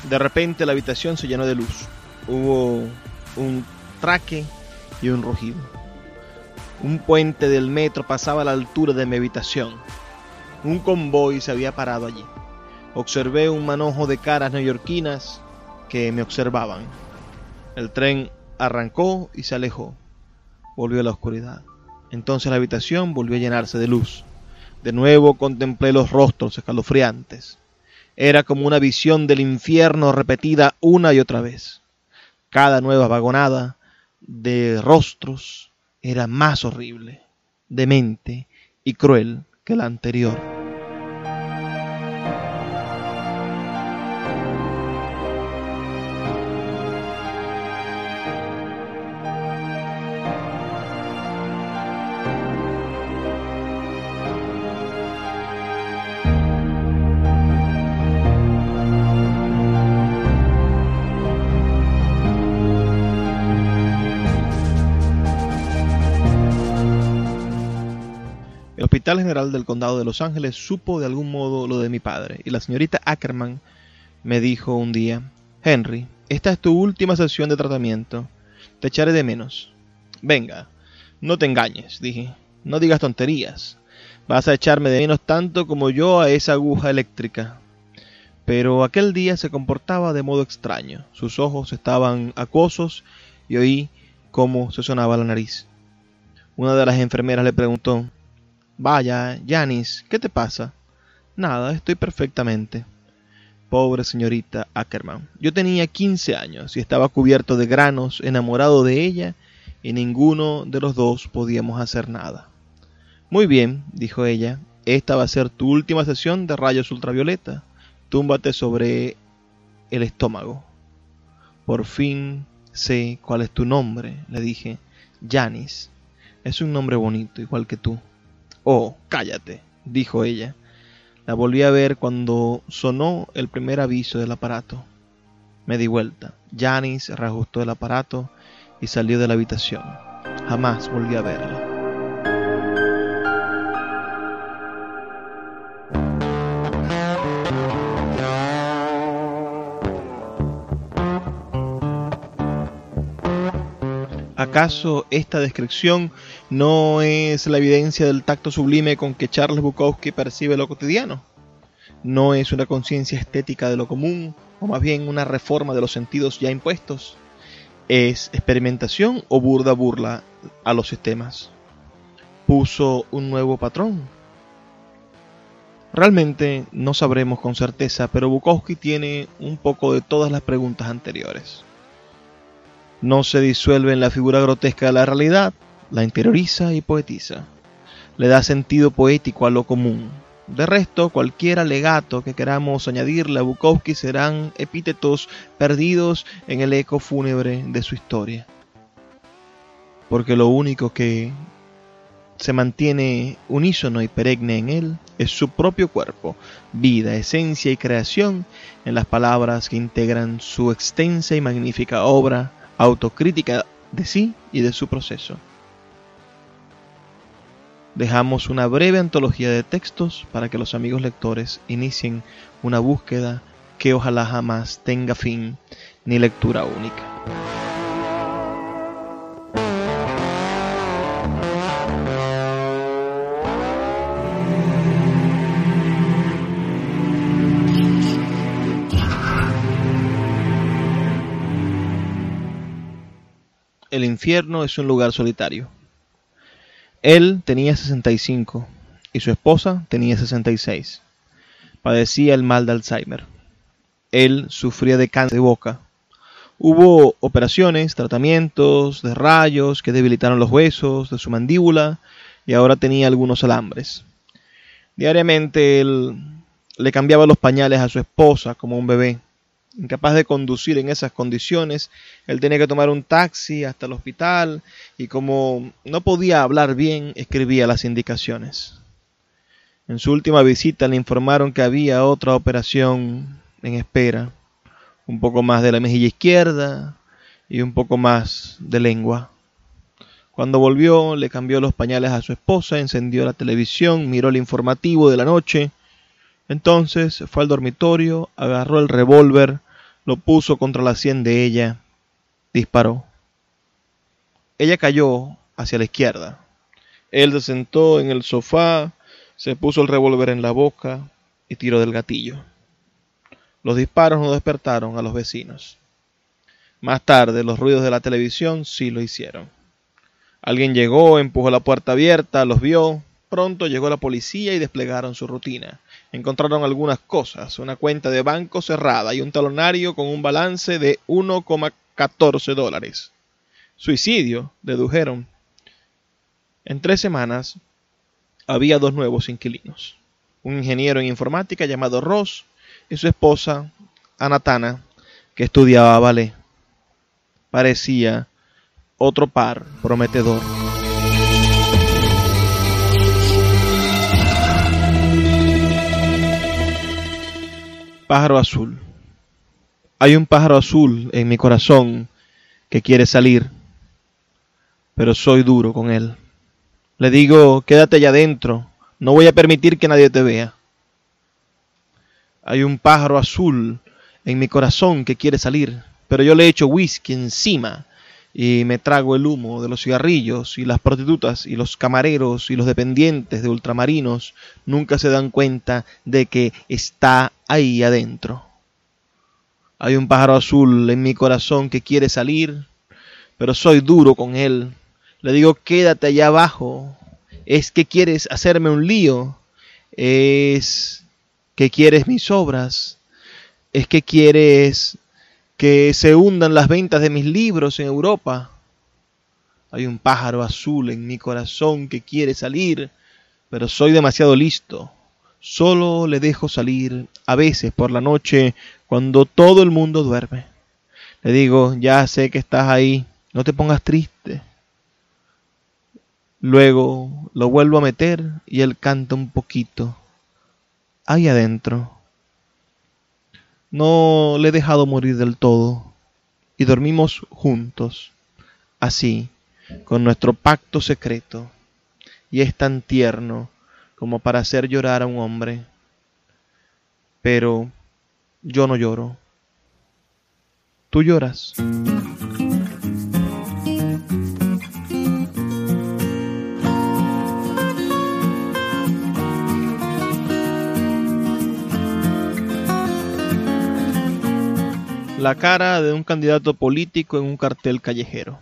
De 0.09 0.19
repente 0.19 0.65
la 0.65 0.71
habitación 0.71 1.17
se 1.17 1.27
llenó 1.27 1.45
de 1.45 1.55
luz. 1.55 1.87
Hubo 2.27 2.87
un 3.35 3.65
y 5.01 5.09
un 5.09 5.23
rugido. 5.23 5.57
Un 6.83 6.99
puente 6.99 7.49
del 7.49 7.69
metro 7.69 8.05
pasaba 8.05 8.43
a 8.43 8.45
la 8.45 8.51
altura 8.51 8.93
de 8.93 9.07
mi 9.07 9.15
habitación. 9.15 9.73
Un 10.63 10.77
convoy 10.77 11.41
se 11.41 11.49
había 11.49 11.73
parado 11.73 12.05
allí. 12.05 12.23
Observé 12.93 13.49
un 13.49 13.65
manojo 13.65 14.05
de 14.05 14.19
caras 14.19 14.51
neoyorquinas 14.51 15.41
que 15.89 16.11
me 16.11 16.21
observaban. 16.21 16.83
El 17.75 17.89
tren 17.89 18.29
arrancó 18.59 19.31
y 19.33 19.41
se 19.41 19.55
alejó. 19.55 19.95
Volvió 20.77 20.99
a 20.99 21.03
la 21.03 21.11
oscuridad. 21.11 21.63
Entonces 22.11 22.51
la 22.51 22.57
habitación 22.57 23.15
volvió 23.15 23.37
a 23.37 23.39
llenarse 23.39 23.79
de 23.79 23.87
luz. 23.87 24.23
De 24.83 24.93
nuevo 24.93 25.33
contemplé 25.33 25.91
los 25.91 26.11
rostros 26.11 26.59
escalofriantes. 26.59 27.57
Era 28.15 28.43
como 28.43 28.67
una 28.67 28.77
visión 28.77 29.25
del 29.25 29.39
infierno 29.39 30.11
repetida 30.11 30.75
una 30.79 31.11
y 31.11 31.19
otra 31.19 31.41
vez. 31.41 31.81
Cada 32.51 32.81
nueva 32.81 33.07
vagonada 33.07 33.77
de 34.27 34.81
rostros 34.81 35.71
era 36.01 36.27
más 36.27 36.65
horrible, 36.65 37.21
demente 37.69 38.47
y 38.83 38.93
cruel 38.93 39.43
que 39.63 39.75
la 39.75 39.85
anterior. 39.85 40.54
General 69.19 69.51
del 69.51 69.65
Condado 69.65 69.99
de 69.99 70.05
Los 70.05 70.21
Ángeles 70.21 70.55
supo 70.55 70.99
de 70.99 71.05
algún 71.05 71.31
modo 71.31 71.67
lo 71.67 71.79
de 71.79 71.89
mi 71.89 71.99
padre, 71.99 72.41
y 72.43 72.49
la 72.49 72.59
señorita 72.59 73.01
Ackerman 73.05 73.61
me 74.23 74.39
dijo 74.39 74.75
un 74.75 74.91
día, 74.91 75.31
Henry, 75.63 76.07
esta 76.29 76.51
es 76.51 76.59
tu 76.59 76.79
última 76.79 77.15
sesión 77.15 77.49
de 77.49 77.57
tratamiento. 77.57 78.27
Te 78.79 78.87
echaré 78.87 79.13
de 79.13 79.23
menos. 79.23 79.71
Venga, 80.21 80.67
no 81.21 81.37
te 81.37 81.45
engañes, 81.45 81.99
dije. 82.01 82.33
No 82.63 82.79
digas 82.79 82.99
tonterías. 82.99 83.77
Vas 84.27 84.47
a 84.47 84.53
echarme 84.53 84.89
de 84.89 85.01
menos 85.01 85.21
tanto 85.21 85.67
como 85.67 85.91
yo 85.91 86.19
a 86.19 86.29
esa 86.29 86.53
aguja 86.53 86.89
eléctrica. 86.89 87.59
Pero 88.45 88.83
aquel 88.83 89.13
día 89.13 89.37
se 89.37 89.49
comportaba 89.49 90.13
de 90.13 90.23
modo 90.23 90.41
extraño. 90.41 91.05
Sus 91.13 91.37
ojos 91.37 91.73
estaban 91.73 92.33
acuosos 92.35 93.03
y 93.47 93.57
oí 93.57 93.89
cómo 94.31 94.71
se 94.71 94.83
sonaba 94.83 95.17
la 95.17 95.23
nariz. 95.23 95.67
Una 96.55 96.75
de 96.75 96.85
las 96.85 96.99
enfermeras 96.99 97.45
le 97.45 97.53
preguntó 97.53 98.09
Vaya, 98.77 99.39
Janis, 99.47 100.05
¿qué 100.09 100.19
te 100.19 100.27
pasa? 100.27 100.73
Nada, 101.37 101.71
estoy 101.71 101.95
perfectamente. 101.95 102.85
Pobre 103.69 104.03
señorita 104.03 104.67
Ackerman. 104.73 105.29
Yo 105.39 105.53
tenía 105.53 105.87
15 105.87 106.35
años 106.35 106.75
y 106.75 106.81
estaba 106.81 107.07
cubierto 107.07 107.55
de 107.55 107.67
granos, 107.67 108.21
enamorado 108.21 108.83
de 108.83 109.05
ella, 109.05 109.33
y 109.81 109.93
ninguno 109.93 110.65
de 110.65 110.81
los 110.81 110.93
dos 110.95 111.27
podíamos 111.27 111.79
hacer 111.79 112.09
nada. 112.09 112.49
Muy 113.29 113.47
bien, 113.47 113.83
dijo 113.93 114.25
ella, 114.25 114.59
esta 114.85 115.15
va 115.15 115.23
a 115.23 115.27
ser 115.27 115.49
tu 115.49 115.69
última 115.69 116.03
sesión 116.03 116.45
de 116.45 116.55
rayos 116.55 116.91
ultravioleta. 116.91 117.63
Túmbate 118.09 118.51
sobre 118.51 119.15
el 119.89 120.03
estómago. 120.03 120.63
Por 121.65 121.85
fin 121.85 122.45
sé 122.73 123.19
cuál 123.21 123.41
es 123.41 123.51
tu 123.51 123.63
nombre, 123.63 124.17
le 124.29 124.41
dije. 124.41 124.77
Janis. 125.27 125.89
Es 126.43 126.61
un 126.61 126.73
nombre 126.73 126.97
bonito, 126.97 127.41
igual 127.41 127.65
que 127.65 127.77
tú. 127.77 127.99
Oh, 128.67 128.97
cállate, 129.09 129.61
dijo 129.85 130.23
ella. 130.23 130.55
La 131.27 131.35
volví 131.35 131.61
a 131.61 131.69
ver 131.69 131.97
cuando 131.97 132.63
sonó 132.67 133.27
el 133.35 133.47
primer 133.47 133.79
aviso 133.79 134.17
del 134.17 134.31
aparato. 134.31 134.83
Me 135.67 135.77
di 135.77 135.85
vuelta. 135.85 136.33
Janice 136.55 137.15
reajustó 137.15 137.61
el 137.61 137.69
aparato 137.69 138.29
y 138.81 138.87
salió 138.87 139.19
de 139.19 139.27
la 139.27 139.35
habitación. 139.35 139.83
Jamás 140.47 140.91
volví 140.91 141.15
a 141.15 141.21
verla. 141.21 141.64
¿Acaso 154.55 155.05
esta 155.09 155.41
descripción 155.41 156.13
no 156.49 157.01
es 157.01 157.45
la 157.45 157.57
evidencia 157.57 158.05
del 158.05 158.23
tacto 158.23 158.51
sublime 158.51 158.95
con 158.95 159.13
que 159.13 159.27
Charles 159.27 159.59
Bukowski 159.59 160.13
percibe 160.13 160.55
lo 160.55 160.69
cotidiano? 160.69 161.21
¿No 162.03 162.33
es 162.33 162.53
una 162.53 162.65
conciencia 162.65 163.19
estética 163.19 163.69
de 163.69 163.75
lo 163.75 163.89
común, 163.89 164.33
o 164.61 164.67
más 164.67 164.79
bien 164.79 165.09
una 165.09 165.25
reforma 165.25 165.73
de 165.73 165.81
los 165.81 165.91
sentidos 165.91 166.39
ya 166.39 166.51
impuestos? 166.51 167.17
¿Es 167.89 168.29
experimentación 168.31 169.25
o 169.27 169.41
burda 169.41 169.73
burla 169.73 170.23
a 170.63 170.73
los 170.73 170.87
sistemas? 170.87 171.49
¿Puso 172.47 173.05
un 173.11 173.29
nuevo 173.29 173.57
patrón? 173.57 174.03
Realmente 175.91 176.63
no 176.71 176.93
sabremos 176.93 177.41
con 177.41 177.55
certeza, 177.55 178.07
pero 178.07 178.29
Bukowski 178.29 178.77
tiene 178.77 179.27
un 179.37 179.57
poco 179.57 179.91
de 179.91 179.99
todas 179.99 180.31
las 180.31 180.43
preguntas 180.43 180.87
anteriores 180.87 181.65
no 183.01 183.23
se 183.23 183.41
disuelve 183.41 183.93
en 183.93 183.99
la 183.99 184.09
figura 184.09 184.39
grotesca 184.39 184.87
de 184.87 184.93
la 184.93 185.05
realidad, 185.05 185.53
la 185.91 186.03
interioriza 186.03 186.73
y 186.73 186.81
poetiza. 186.81 187.45
Le 188.17 188.27
da 188.27 188.43
sentido 188.43 188.91
poético 188.91 189.45
a 189.45 189.49
lo 189.49 189.63
común. 189.63 190.09
De 190.47 190.65
resto, 190.65 191.09
cualquier 191.09 191.59
alegato 191.59 192.23
que 192.23 192.33
queramos 192.33 192.87
añadirle 192.87 193.39
a 193.39 193.43
Bukowski 193.43 193.95
serán 193.95 194.53
epítetos 194.57 195.27
perdidos 195.57 196.25
en 196.47 196.61
el 196.61 196.71
eco 196.73 196.99
fúnebre 196.99 197.63
de 197.67 197.81
su 197.81 197.95
historia. 197.95 198.45
Porque 200.07 200.35
lo 200.35 200.47
único 200.47 200.93
que 200.93 201.33
se 202.37 202.53
mantiene 202.53 203.37
unísono 203.49 204.01
y 204.01 204.07
perenne 204.07 204.57
en 204.57 204.69
él 204.69 204.97
es 205.17 205.31
su 205.31 205.49
propio 205.49 205.87
cuerpo, 205.87 206.35
vida, 206.73 207.15
esencia 207.15 207.71
y 207.71 207.77
creación 207.77 208.45
en 208.83 208.93
las 208.93 209.05
palabras 209.05 209.69
que 209.69 209.77
integran 209.77 210.41
su 210.41 210.71
extensa 210.71 211.35
y 211.35 211.41
magnífica 211.41 212.03
obra 212.03 212.51
autocrítica 212.77 213.65
de 213.91 214.05
sí 214.05 214.33
y 214.51 214.61
de 214.61 214.73
su 214.73 214.87
proceso. 214.87 215.37
Dejamos 217.95 218.49
una 218.49 218.67
breve 218.67 218.99
antología 218.99 219.49
de 219.49 219.63
textos 219.63 220.25
para 220.33 220.49
que 220.49 220.57
los 220.57 220.73
amigos 220.73 221.01
lectores 221.01 221.61
inicien 221.67 222.23
una 222.61 222.79
búsqueda 222.79 223.41
que 223.77 223.93
ojalá 223.93 224.25
jamás 224.25 224.79
tenga 224.83 225.15
fin 225.15 225.57
ni 226.03 226.19
lectura 226.19 226.65
única. 226.65 227.64
Infierno 244.25 244.63
es 244.63 244.75
un 244.79 244.87
lugar 244.87 245.11
solitario. 245.11 245.67
Él 247.03 247.43
tenía 247.45 247.75
65 247.75 248.67
y 249.13 249.19
su 249.19 249.29
esposa 249.29 249.85
tenía 249.87 250.17
66. 250.17 251.03
Padecía 251.83 252.33
el 252.33 252.41
mal 252.41 252.65
de 252.65 252.71
Alzheimer. 252.71 253.25
Él 254.11 254.47
sufría 254.49 254.97
de 254.97 255.09
cáncer 255.09 255.35
de 255.35 255.41
boca. 255.41 255.79
Hubo 256.57 257.13
operaciones, 257.19 257.93
tratamientos 257.93 259.03
de 259.03 259.13
rayos 259.13 259.83
que 259.83 259.91
debilitaron 259.91 260.39
los 260.39 260.49
huesos 260.49 261.11
de 261.11 261.19
su 261.19 261.29
mandíbula 261.29 261.99
y 262.47 262.53
ahora 262.53 262.77
tenía 262.77 263.05
algunos 263.05 263.43
alambres. 263.43 264.05
Diariamente 264.95 265.81
él 265.81 266.15
le 266.77 266.91
cambiaba 266.91 267.27
los 267.27 267.37
pañales 267.37 267.79
a 267.79 267.89
su 267.89 267.99
esposa 267.99 268.55
como 268.55 268.75
un 268.79 268.87
bebé. 268.87 269.19
Incapaz 269.77 270.13
de 270.13 270.25
conducir 270.25 270.77
en 270.77 270.89
esas 270.89 271.11
condiciones, 271.11 271.91
él 272.27 272.39
tenía 272.39 272.57
que 272.57 272.67
tomar 272.67 272.89
un 272.89 273.03
taxi 273.03 273.65
hasta 273.65 273.85
el 273.87 273.93
hospital 273.93 274.61
y 274.97 275.07
como 275.07 275.71
no 275.83 276.01
podía 276.01 276.43
hablar 276.43 276.75
bien, 276.75 277.11
escribía 277.15 277.67
las 277.67 277.83
indicaciones. 277.83 278.79
En 279.87 279.99
su 279.99 280.11
última 280.11 280.41
visita 280.41 280.87
le 280.87 280.95
informaron 280.95 281.51
que 281.51 281.61
había 281.61 282.05
otra 282.05 282.35
operación 282.35 283.39
en 283.61 283.75
espera, 283.75 284.31
un 285.07 285.19
poco 285.19 285.43
más 285.43 285.61
de 285.61 285.71
la 285.71 285.79
mejilla 285.79 286.07
izquierda 286.07 286.95
y 287.49 287.61
un 287.61 287.73
poco 287.73 287.97
más 287.97 288.57
de 288.59 288.79
lengua. 288.79 289.29
Cuando 290.31 290.59
volvió, 290.59 291.15
le 291.15 291.29
cambió 291.29 291.61
los 291.61 291.73
pañales 291.73 292.11
a 292.11 292.21
su 292.21 292.33
esposa, 292.33 292.79
encendió 292.79 293.25
la 293.25 293.33
televisión, 293.33 294.09
miró 294.09 294.29
el 294.29 294.37
informativo 294.37 295.09
de 295.09 295.17
la 295.17 295.25
noche. 295.25 295.71
Entonces 296.49 297.23
fue 297.29 297.43
al 297.43 297.49
dormitorio, 297.49 298.29
agarró 298.35 298.79
el 298.79 298.89
revólver, 298.89 299.59
lo 300.05 300.17
puso 300.17 300.57
contra 300.57 300.83
la 300.83 300.95
sien 300.95 301.23
de 301.23 301.43
ella, 301.43 301.79
disparó. 302.53 303.03
Ella 304.57 304.77
cayó 304.77 305.35
hacia 305.57 305.77
la 305.77 305.83
izquierda. 305.85 306.39
Él 307.11 307.31
se 307.33 307.41
sentó 307.41 307.99
en 307.99 308.11
el 308.11 308.23
sofá, 308.23 308.93
se 309.35 309.55
puso 309.55 309.81
el 309.81 309.87
revólver 309.87 310.29
en 310.29 310.41
la 310.41 310.51
boca 310.51 311.09
y 311.49 311.55
tiró 311.55 311.79
del 311.79 311.91
gatillo. 311.91 312.43
Los 313.63 313.75
disparos 313.75 314.19
no 314.19 314.31
despertaron 314.31 314.97
a 314.97 315.01
los 315.01 315.13
vecinos. 315.13 315.77
Más 316.81 317.01
tarde, 317.01 317.43
los 317.43 317.57
ruidos 317.57 317.83
de 317.83 317.89
la 317.89 317.99
televisión 317.99 318.63
sí 318.63 318.91
lo 318.91 319.01
hicieron. 319.01 319.49
Alguien 320.41 320.75
llegó, 320.75 321.17
empujó 321.17 321.49
la 321.49 321.59
puerta 321.59 321.93
abierta, 321.93 322.45
los 322.45 322.61
vio. 322.61 323.01
Pronto 323.35 323.67
llegó 323.67 323.89
la 323.89 323.97
policía 323.97 324.53
y 324.53 324.59
desplegaron 324.59 325.13
su 325.13 325.27
rutina. 325.27 325.81
Encontraron 326.13 326.63
algunas 326.63 326.99
cosas, 326.99 327.59
una 327.59 327.75
cuenta 327.75 328.09
de 328.09 328.21
banco 328.21 328.61
cerrada 328.61 329.13
y 329.13 329.19
un 329.19 329.33
talonario 329.33 329.93
con 329.93 330.07
un 330.07 330.21
balance 330.21 330.79
de 330.79 330.99
1,14 331.09 332.55
dólares. 332.55 333.11
Suicidio, 333.75 334.53
dedujeron. 334.61 335.27
En 336.63 336.79
tres 336.79 337.01
semanas 337.01 337.59
había 338.47 338.79
dos 338.79 338.93
nuevos 338.93 339.27
inquilinos. 339.27 339.97
Un 340.41 340.59
ingeniero 340.59 341.01
en 341.01 341.07
informática 341.07 341.65
llamado 341.65 341.99
Ross 341.99 342.45
y 342.89 342.95
su 342.95 343.09
esposa, 343.09 343.69
Anatana, 344.17 344.81
que 345.35 345.43
estudiaba 345.43 345.99
ballet. 345.99 346.33
Parecía 347.51 348.29
otro 348.97 349.27
par 349.27 349.65
prometedor. 349.81 350.41
Pájaro 358.07 358.37
azul. 358.37 358.77
Hay 359.97 360.15
un 360.15 360.27
pájaro 360.27 360.57
azul 360.57 361.09
en 361.11 361.27
mi 361.27 361.37
corazón 361.37 362.07
que 362.69 362.83
quiere 362.83 363.07
salir, 363.07 363.49
pero 364.93 365.15
soy 365.15 365.41
duro 365.41 365.73
con 365.73 365.89
él. 365.89 366.15
Le 366.99 367.09
digo, 367.09 367.61
quédate 367.61 367.95
allá 367.95 368.09
adentro, 368.09 368.67
no 368.99 369.13
voy 369.13 369.25
a 369.25 369.33
permitir 369.33 369.79
que 369.79 369.87
nadie 369.87 370.11
te 370.11 370.21
vea. 370.21 370.53
Hay 372.43 372.61
un 372.61 372.77
pájaro 372.77 373.17
azul 373.17 373.79
en 374.23 374.37
mi 374.37 374.47
corazón 374.47 375.03
que 375.03 375.15
quiere 375.15 375.39
salir, 375.39 375.81
pero 376.07 376.21
yo 376.21 376.35
le 376.35 376.47
echo 376.47 376.67
whisky 376.67 377.13
encima 377.13 377.87
y 378.37 378.65
me 378.65 378.79
trago 378.79 379.15
el 379.15 379.25
humo 379.25 379.61
de 379.61 379.69
los 379.69 379.81
cigarrillos 379.81 380.57
y 380.57 380.65
las 380.65 380.79
prostitutas 380.79 381.45
y 381.45 381.55
los 381.55 381.77
camareros 381.77 382.51
y 382.51 382.57
los 382.57 382.65
dependientes 382.65 383.41
de 383.41 383.47
ultramarinos 383.47 384.33
nunca 384.65 384.99
se 384.99 385.07
dan 385.07 385.31
cuenta 385.31 385.85
de 386.03 386.25
que 386.25 386.51
está 386.67 387.31
ahí 387.47 387.81
adentro. 387.81 388.43
Hay 389.79 389.95
un 389.95 390.09
pájaro 390.09 390.35
azul 390.35 390.89
en 390.89 391.01
mi 391.01 391.13
corazón 391.13 391.69
que 391.69 391.79
quiere 391.79 392.09
salir, 392.09 392.65
pero 393.37 393.53
soy 393.53 393.79
duro 393.79 394.15
con 394.15 394.35
él. 394.35 394.73
Le 395.21 395.31
digo, 395.31 395.53
quédate 395.55 396.07
allá 396.07 396.27
abajo. 396.27 396.93
Es 397.45 397.71
que 397.71 397.85
quieres 397.85 398.27
hacerme 398.29 398.69
un 398.69 398.85
lío. 398.85 399.37
Es 399.93 401.05
que 401.55 401.69
quieres 401.69 402.05
mis 402.05 402.29
obras. 402.31 402.97
Es 403.71 403.87
que 403.87 404.01
quieres 404.01 404.97
que 405.57 405.93
se 405.93 406.15
hundan 406.15 406.53
las 406.53 406.67
ventas 406.67 407.01
de 407.01 407.09
mis 407.09 407.25
libros 407.25 407.79
en 407.79 407.87
Europa. 407.87 408.51
Hay 409.71 409.85
un 409.85 409.97
pájaro 409.97 410.41
azul 410.43 410.89
en 410.89 411.07
mi 411.07 411.17
corazón 411.17 411.87
que 411.87 412.01
quiere 412.01 412.33
salir, 412.33 412.89
pero 413.49 413.67
soy 413.67 413.91
demasiado 413.91 414.35
listo. 414.35 414.91
Solo 415.39 416.07
le 416.07 416.19
dejo 416.19 416.49
salir 416.49 417.07
a 417.25 417.35
veces 417.35 417.71
por 417.71 417.91
la 417.91 418.01
noche 418.01 418.55
cuando 418.87 419.25
todo 419.25 419.63
el 419.63 419.71
mundo 419.71 420.03
duerme. 420.03 420.45
Le 421.21 421.31
digo, 421.31 421.75
ya 421.79 422.05
sé 422.07 422.29
que 422.29 422.37
estás 422.37 422.67
ahí, 422.67 423.05
no 423.33 423.43
te 423.43 423.53
pongas 423.53 423.81
triste. 423.81 424.41
Luego 426.39 427.31
lo 427.33 427.49
vuelvo 427.49 427.79
a 427.79 427.81
meter 427.81 428.23
y 428.45 428.61
él 428.61 428.77
canta 428.77 429.15
un 429.15 429.29
poquito. 429.29 429.95
Ahí 431.05 431.27
adentro. 431.27 431.94
No 433.75 434.37
le 434.39 434.47
he 434.47 434.51
dejado 434.53 434.85
morir 434.85 435.17
del 435.17 435.35
todo 435.35 435.91
y 436.57 436.63
dormimos 436.63 437.25
juntos, 437.29 438.13
así, 438.79 439.27
con 439.83 440.01
nuestro 440.01 440.31
pacto 440.31 440.79
secreto, 440.79 441.51
y 442.31 442.39
es 442.39 442.55
tan 442.55 442.81
tierno 442.81 443.49
como 443.95 444.19
para 444.19 444.39
hacer 444.39 444.69
llorar 444.69 445.01
a 445.01 445.07
un 445.07 445.19
hombre. 445.19 445.65
Pero 447.21 447.69
yo 448.43 448.65
no 448.65 448.77
lloro. 448.77 449.17
Tú 450.89 451.03
lloras. 451.03 451.53
La 465.25 465.33
cara 465.33 465.81
de 465.81 465.91
un 465.91 466.03
candidato 466.03 466.53
político 466.53 467.17
en 467.17 467.23
un 467.23 467.35
cartel 467.35 467.81
callejero. 467.81 468.37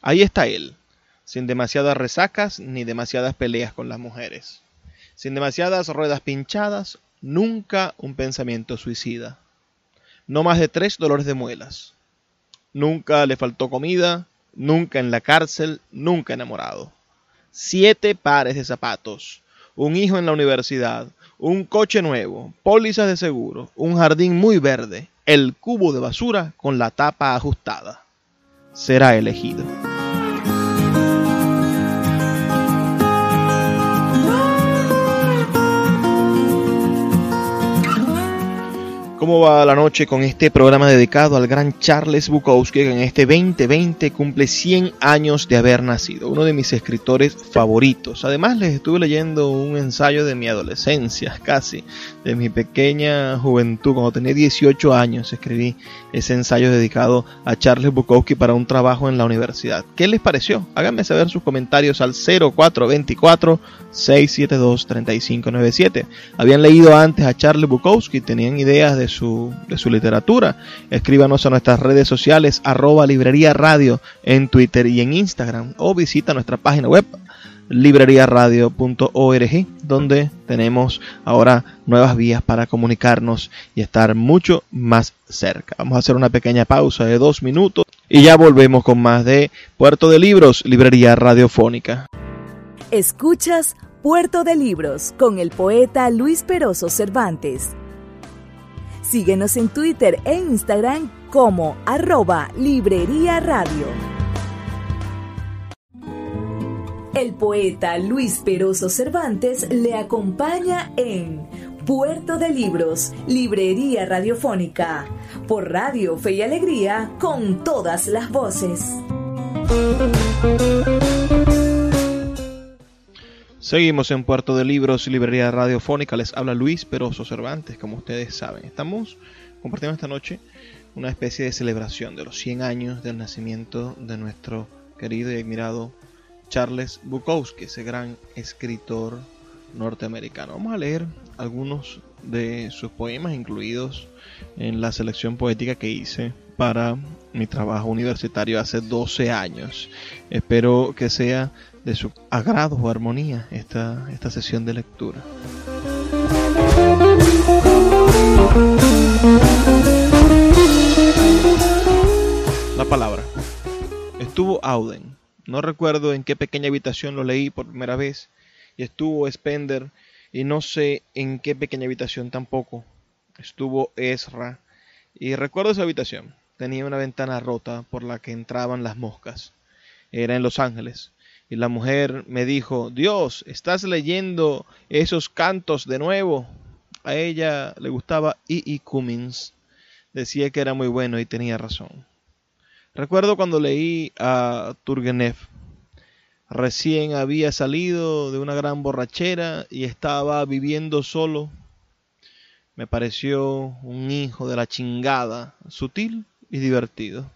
Ahí 0.00 0.22
está 0.22 0.46
él, 0.46 0.76
sin 1.24 1.48
demasiadas 1.48 1.96
resacas 1.96 2.60
ni 2.60 2.84
demasiadas 2.84 3.34
peleas 3.34 3.72
con 3.72 3.88
las 3.88 3.98
mujeres, 3.98 4.62
sin 5.16 5.34
demasiadas 5.34 5.88
ruedas 5.88 6.20
pinchadas, 6.20 7.00
nunca 7.20 7.94
un 7.98 8.14
pensamiento 8.14 8.76
suicida, 8.76 9.40
no 10.28 10.44
más 10.44 10.60
de 10.60 10.68
tres 10.68 10.96
dolores 10.96 11.26
de 11.26 11.34
muelas, 11.34 11.94
nunca 12.72 13.26
le 13.26 13.34
faltó 13.34 13.68
comida, 13.68 14.28
nunca 14.54 15.00
en 15.00 15.10
la 15.10 15.20
cárcel, 15.20 15.80
nunca 15.90 16.34
enamorado, 16.34 16.92
siete 17.50 18.14
pares 18.14 18.54
de 18.54 18.64
zapatos, 18.64 19.42
un 19.74 19.96
hijo 19.96 20.18
en 20.18 20.26
la 20.26 20.32
universidad, 20.34 21.08
un 21.36 21.64
coche 21.64 22.00
nuevo, 22.00 22.54
pólizas 22.62 23.08
de 23.08 23.16
seguro, 23.16 23.72
un 23.74 23.96
jardín 23.96 24.36
muy 24.36 24.58
verde, 24.58 25.08
el 25.30 25.54
cubo 25.54 25.92
de 25.92 26.00
basura 26.00 26.54
con 26.56 26.76
la 26.76 26.90
tapa 26.90 27.36
ajustada. 27.36 28.02
Será 28.72 29.14
elegido. 29.14 29.62
¿Cómo 39.20 39.40
va 39.40 39.66
la 39.66 39.74
noche 39.74 40.06
con 40.06 40.22
este 40.22 40.50
programa 40.50 40.88
dedicado 40.88 41.36
al 41.36 41.46
gran 41.46 41.78
Charles 41.78 42.30
Bukowski 42.30 42.80
que 42.80 42.90
en 42.90 43.00
este 43.00 43.26
2020 43.26 44.12
cumple 44.12 44.46
100 44.46 44.94
años 44.98 45.46
de 45.46 45.58
haber 45.58 45.82
nacido? 45.82 46.30
Uno 46.30 46.42
de 46.42 46.54
mis 46.54 46.72
escritores 46.72 47.36
favoritos. 47.36 48.24
Además 48.24 48.56
les 48.56 48.72
estuve 48.72 48.98
leyendo 48.98 49.50
un 49.50 49.76
ensayo 49.76 50.24
de 50.24 50.34
mi 50.34 50.48
adolescencia, 50.48 51.38
casi, 51.44 51.84
de 52.24 52.36
mi 52.36 52.48
pequeña 52.48 53.38
juventud. 53.38 53.94
Cuando 53.94 54.12
tenía 54.12 54.34
18 54.34 54.94
años 54.94 55.32
escribí 55.32 55.76
ese 56.12 56.34
ensayo 56.34 56.70
dedicado 56.70 57.24
a 57.44 57.56
Charles 57.56 57.92
Bukowski 57.92 58.34
para 58.34 58.54
un 58.54 58.66
trabajo 58.66 59.08
en 59.08 59.18
la 59.18 59.24
universidad. 59.24 59.84
¿Qué 59.96 60.08
les 60.08 60.20
pareció? 60.20 60.66
Háganme 60.74 61.04
saber 61.04 61.28
sus 61.28 61.42
comentarios 61.42 62.00
al 62.00 62.14
0424 62.14 63.60
672 63.90 64.86
3597. 64.86 66.06
Habían 66.36 66.62
leído 66.62 66.96
antes 66.96 67.26
a 67.26 67.36
Charles 67.36 67.68
Bukowski, 67.68 68.20
tenían 68.20 68.58
ideas 68.58 68.96
de 68.96 69.08
su, 69.08 69.54
de 69.68 69.78
su 69.78 69.90
literatura. 69.90 70.56
Escríbanos 70.90 71.46
a 71.46 71.50
nuestras 71.50 71.80
redes 71.80 72.08
sociales, 72.08 72.60
arroba 72.64 73.06
librería 73.06 73.52
radio 73.52 74.00
en 74.22 74.48
Twitter 74.48 74.86
y 74.86 75.00
en 75.00 75.12
Instagram, 75.12 75.74
o 75.78 75.94
visita 75.94 76.34
nuestra 76.34 76.56
página 76.56 76.88
web 76.88 77.04
libreriaradio.org, 77.70 79.66
donde 79.82 80.30
tenemos 80.46 81.00
ahora 81.24 81.64
nuevas 81.86 82.14
vías 82.16 82.42
para 82.42 82.66
comunicarnos 82.66 83.50
y 83.74 83.80
estar 83.80 84.14
mucho 84.14 84.64
más 84.70 85.14
cerca. 85.28 85.76
Vamos 85.78 85.96
a 85.96 86.00
hacer 86.00 86.16
una 86.16 86.28
pequeña 86.28 86.66
pausa 86.66 87.06
de 87.06 87.16
dos 87.18 87.42
minutos 87.42 87.86
y 88.08 88.22
ya 88.22 88.36
volvemos 88.36 88.84
con 88.84 89.00
más 89.00 89.24
de 89.24 89.50
Puerto 89.78 90.10
de 90.10 90.18
Libros, 90.18 90.62
Librería 90.66 91.16
Radiofónica. 91.16 92.06
Escuchas 92.90 93.76
Puerto 94.02 94.44
de 94.44 94.56
Libros 94.56 95.14
con 95.18 95.38
el 95.38 95.50
poeta 95.50 96.10
Luis 96.10 96.42
Peroso 96.42 96.90
Cervantes. 96.90 97.70
Síguenos 99.02 99.56
en 99.56 99.68
Twitter 99.68 100.20
e 100.24 100.34
Instagram 100.34 101.10
como 101.30 101.76
arroba 101.86 102.50
Librería 102.56 103.40
Radio. 103.40 104.19
El 107.20 107.34
poeta 107.34 107.98
Luis 107.98 108.38
Peroso 108.42 108.88
Cervantes 108.88 109.68
le 109.70 109.94
acompaña 109.94 110.90
en 110.96 111.46
Puerto 111.84 112.38
de 112.38 112.48
Libros, 112.48 113.12
Librería 113.28 114.06
Radiofónica, 114.06 115.04
por 115.46 115.70
Radio 115.70 116.16
Fe 116.16 116.32
y 116.32 116.40
Alegría, 116.40 117.10
con 117.20 117.62
todas 117.62 118.06
las 118.06 118.30
voces. 118.30 118.86
Seguimos 123.58 124.10
en 124.10 124.24
Puerto 124.24 124.56
de 124.56 124.64
Libros, 124.64 125.06
Librería 125.06 125.50
Radiofónica. 125.50 126.16
Les 126.16 126.34
habla 126.34 126.54
Luis 126.54 126.86
Peroso 126.86 127.26
Cervantes, 127.26 127.76
como 127.76 127.98
ustedes 127.98 128.34
saben. 128.34 128.64
Estamos 128.64 129.18
compartiendo 129.60 129.94
esta 129.96 130.08
noche 130.08 130.40
una 130.94 131.10
especie 131.10 131.44
de 131.44 131.52
celebración 131.52 132.16
de 132.16 132.24
los 132.24 132.38
100 132.38 132.62
años 132.62 133.02
del 133.02 133.18
nacimiento 133.18 133.94
de 133.98 134.16
nuestro 134.16 134.68
querido 134.98 135.30
y 135.30 135.38
admirado 135.38 135.92
Charles 136.50 137.00
Bukowski, 137.04 137.64
ese 137.64 137.84
gran 137.84 138.18
escritor 138.34 139.20
norteamericano. 139.72 140.54
Vamos 140.54 140.74
a 140.74 140.78
leer 140.78 141.06
algunos 141.38 142.00
de 142.24 142.70
sus 142.72 142.90
poemas 142.90 143.32
incluidos 143.32 144.08
en 144.58 144.80
la 144.80 144.92
selección 144.92 145.36
poética 145.36 145.76
que 145.76 145.88
hice 145.88 146.34
para 146.56 146.98
mi 147.32 147.46
trabajo 147.46 147.88
universitario 147.88 148.60
hace 148.60 148.80
12 148.80 149.30
años. 149.30 149.88
Espero 150.28 150.92
que 150.94 151.08
sea 151.08 151.52
de 151.84 151.94
su 151.94 152.12
agrado 152.28 152.76
o 152.76 152.90
armonía 152.90 153.46
esta, 153.52 154.08
esta 154.12 154.30
sesión 154.30 154.66
de 154.66 154.74
lectura. 154.74 155.22
La 162.76 162.84
palabra. 162.84 163.22
Estuvo 164.18 164.62
Auden 164.64 165.19
no 165.46 165.60
recuerdo 165.60 166.12
en 166.12 166.24
qué 166.24 166.36
pequeña 166.36 166.68
habitación 166.68 167.16
lo 167.16 167.24
leí 167.24 167.50
por 167.50 167.66
primera 167.66 167.96
vez. 167.96 168.28
Y 168.76 168.82
estuvo 168.82 169.30
Spender. 169.30 169.90
Y 170.32 170.44
no 170.44 170.60
sé 170.60 171.02
en 171.14 171.38
qué 171.38 171.54
pequeña 171.54 171.86
habitación 171.86 172.30
tampoco. 172.30 172.84
Estuvo 173.38 173.92
Ezra. 173.96 174.60
Y 175.14 175.34
recuerdo 175.34 175.72
esa 175.72 175.82
habitación. 175.82 176.34
Tenía 176.56 176.86
una 176.86 176.98
ventana 176.98 177.40
rota 177.40 177.84
por 177.90 178.02
la 178.02 178.18
que 178.18 178.32
entraban 178.32 178.82
las 178.82 178.96
moscas. 178.96 179.54
Era 180.12 180.36
en 180.36 180.42
Los 180.42 180.58
Ángeles. 180.58 181.12
Y 181.48 181.56
la 181.56 181.68
mujer 181.68 182.24
me 182.28 182.44
dijo, 182.44 182.90
Dios, 182.90 183.44
¿estás 183.46 183.82
leyendo 183.82 184.66
esos 184.88 185.28
cantos 185.28 185.86
de 185.86 185.98
nuevo? 185.98 186.46
A 187.02 187.14
ella 187.14 187.74
le 187.78 187.88
gustaba 187.88 188.36
E. 188.48 188.62
E. 188.66 188.78
Cummings. 188.78 189.54
Decía 190.12 190.50
que 190.50 190.60
era 190.60 190.74
muy 190.74 190.88
bueno 190.88 191.18
y 191.18 191.26
tenía 191.26 191.58
razón. 191.58 192.06
Recuerdo 192.94 193.36
cuando 193.36 193.60
leí 193.60 194.12
a 194.18 194.74
Turgenev. 194.82 195.36
Recién 196.48 197.14
había 197.14 197.52
salido 197.52 198.32
de 198.32 198.40
una 198.40 198.56
gran 198.56 198.82
borrachera 198.82 199.66
y 199.70 199.84
estaba 199.84 200.44
viviendo 200.44 201.04
solo. 201.04 201.50
Me 202.74 202.88
pareció 202.88 203.76
un 203.82 204.10
hijo 204.10 204.48
de 204.48 204.56
la 204.56 204.66
chingada, 204.66 205.54
sutil 205.68 206.24
y 206.50 206.58
divertido. 206.58 207.30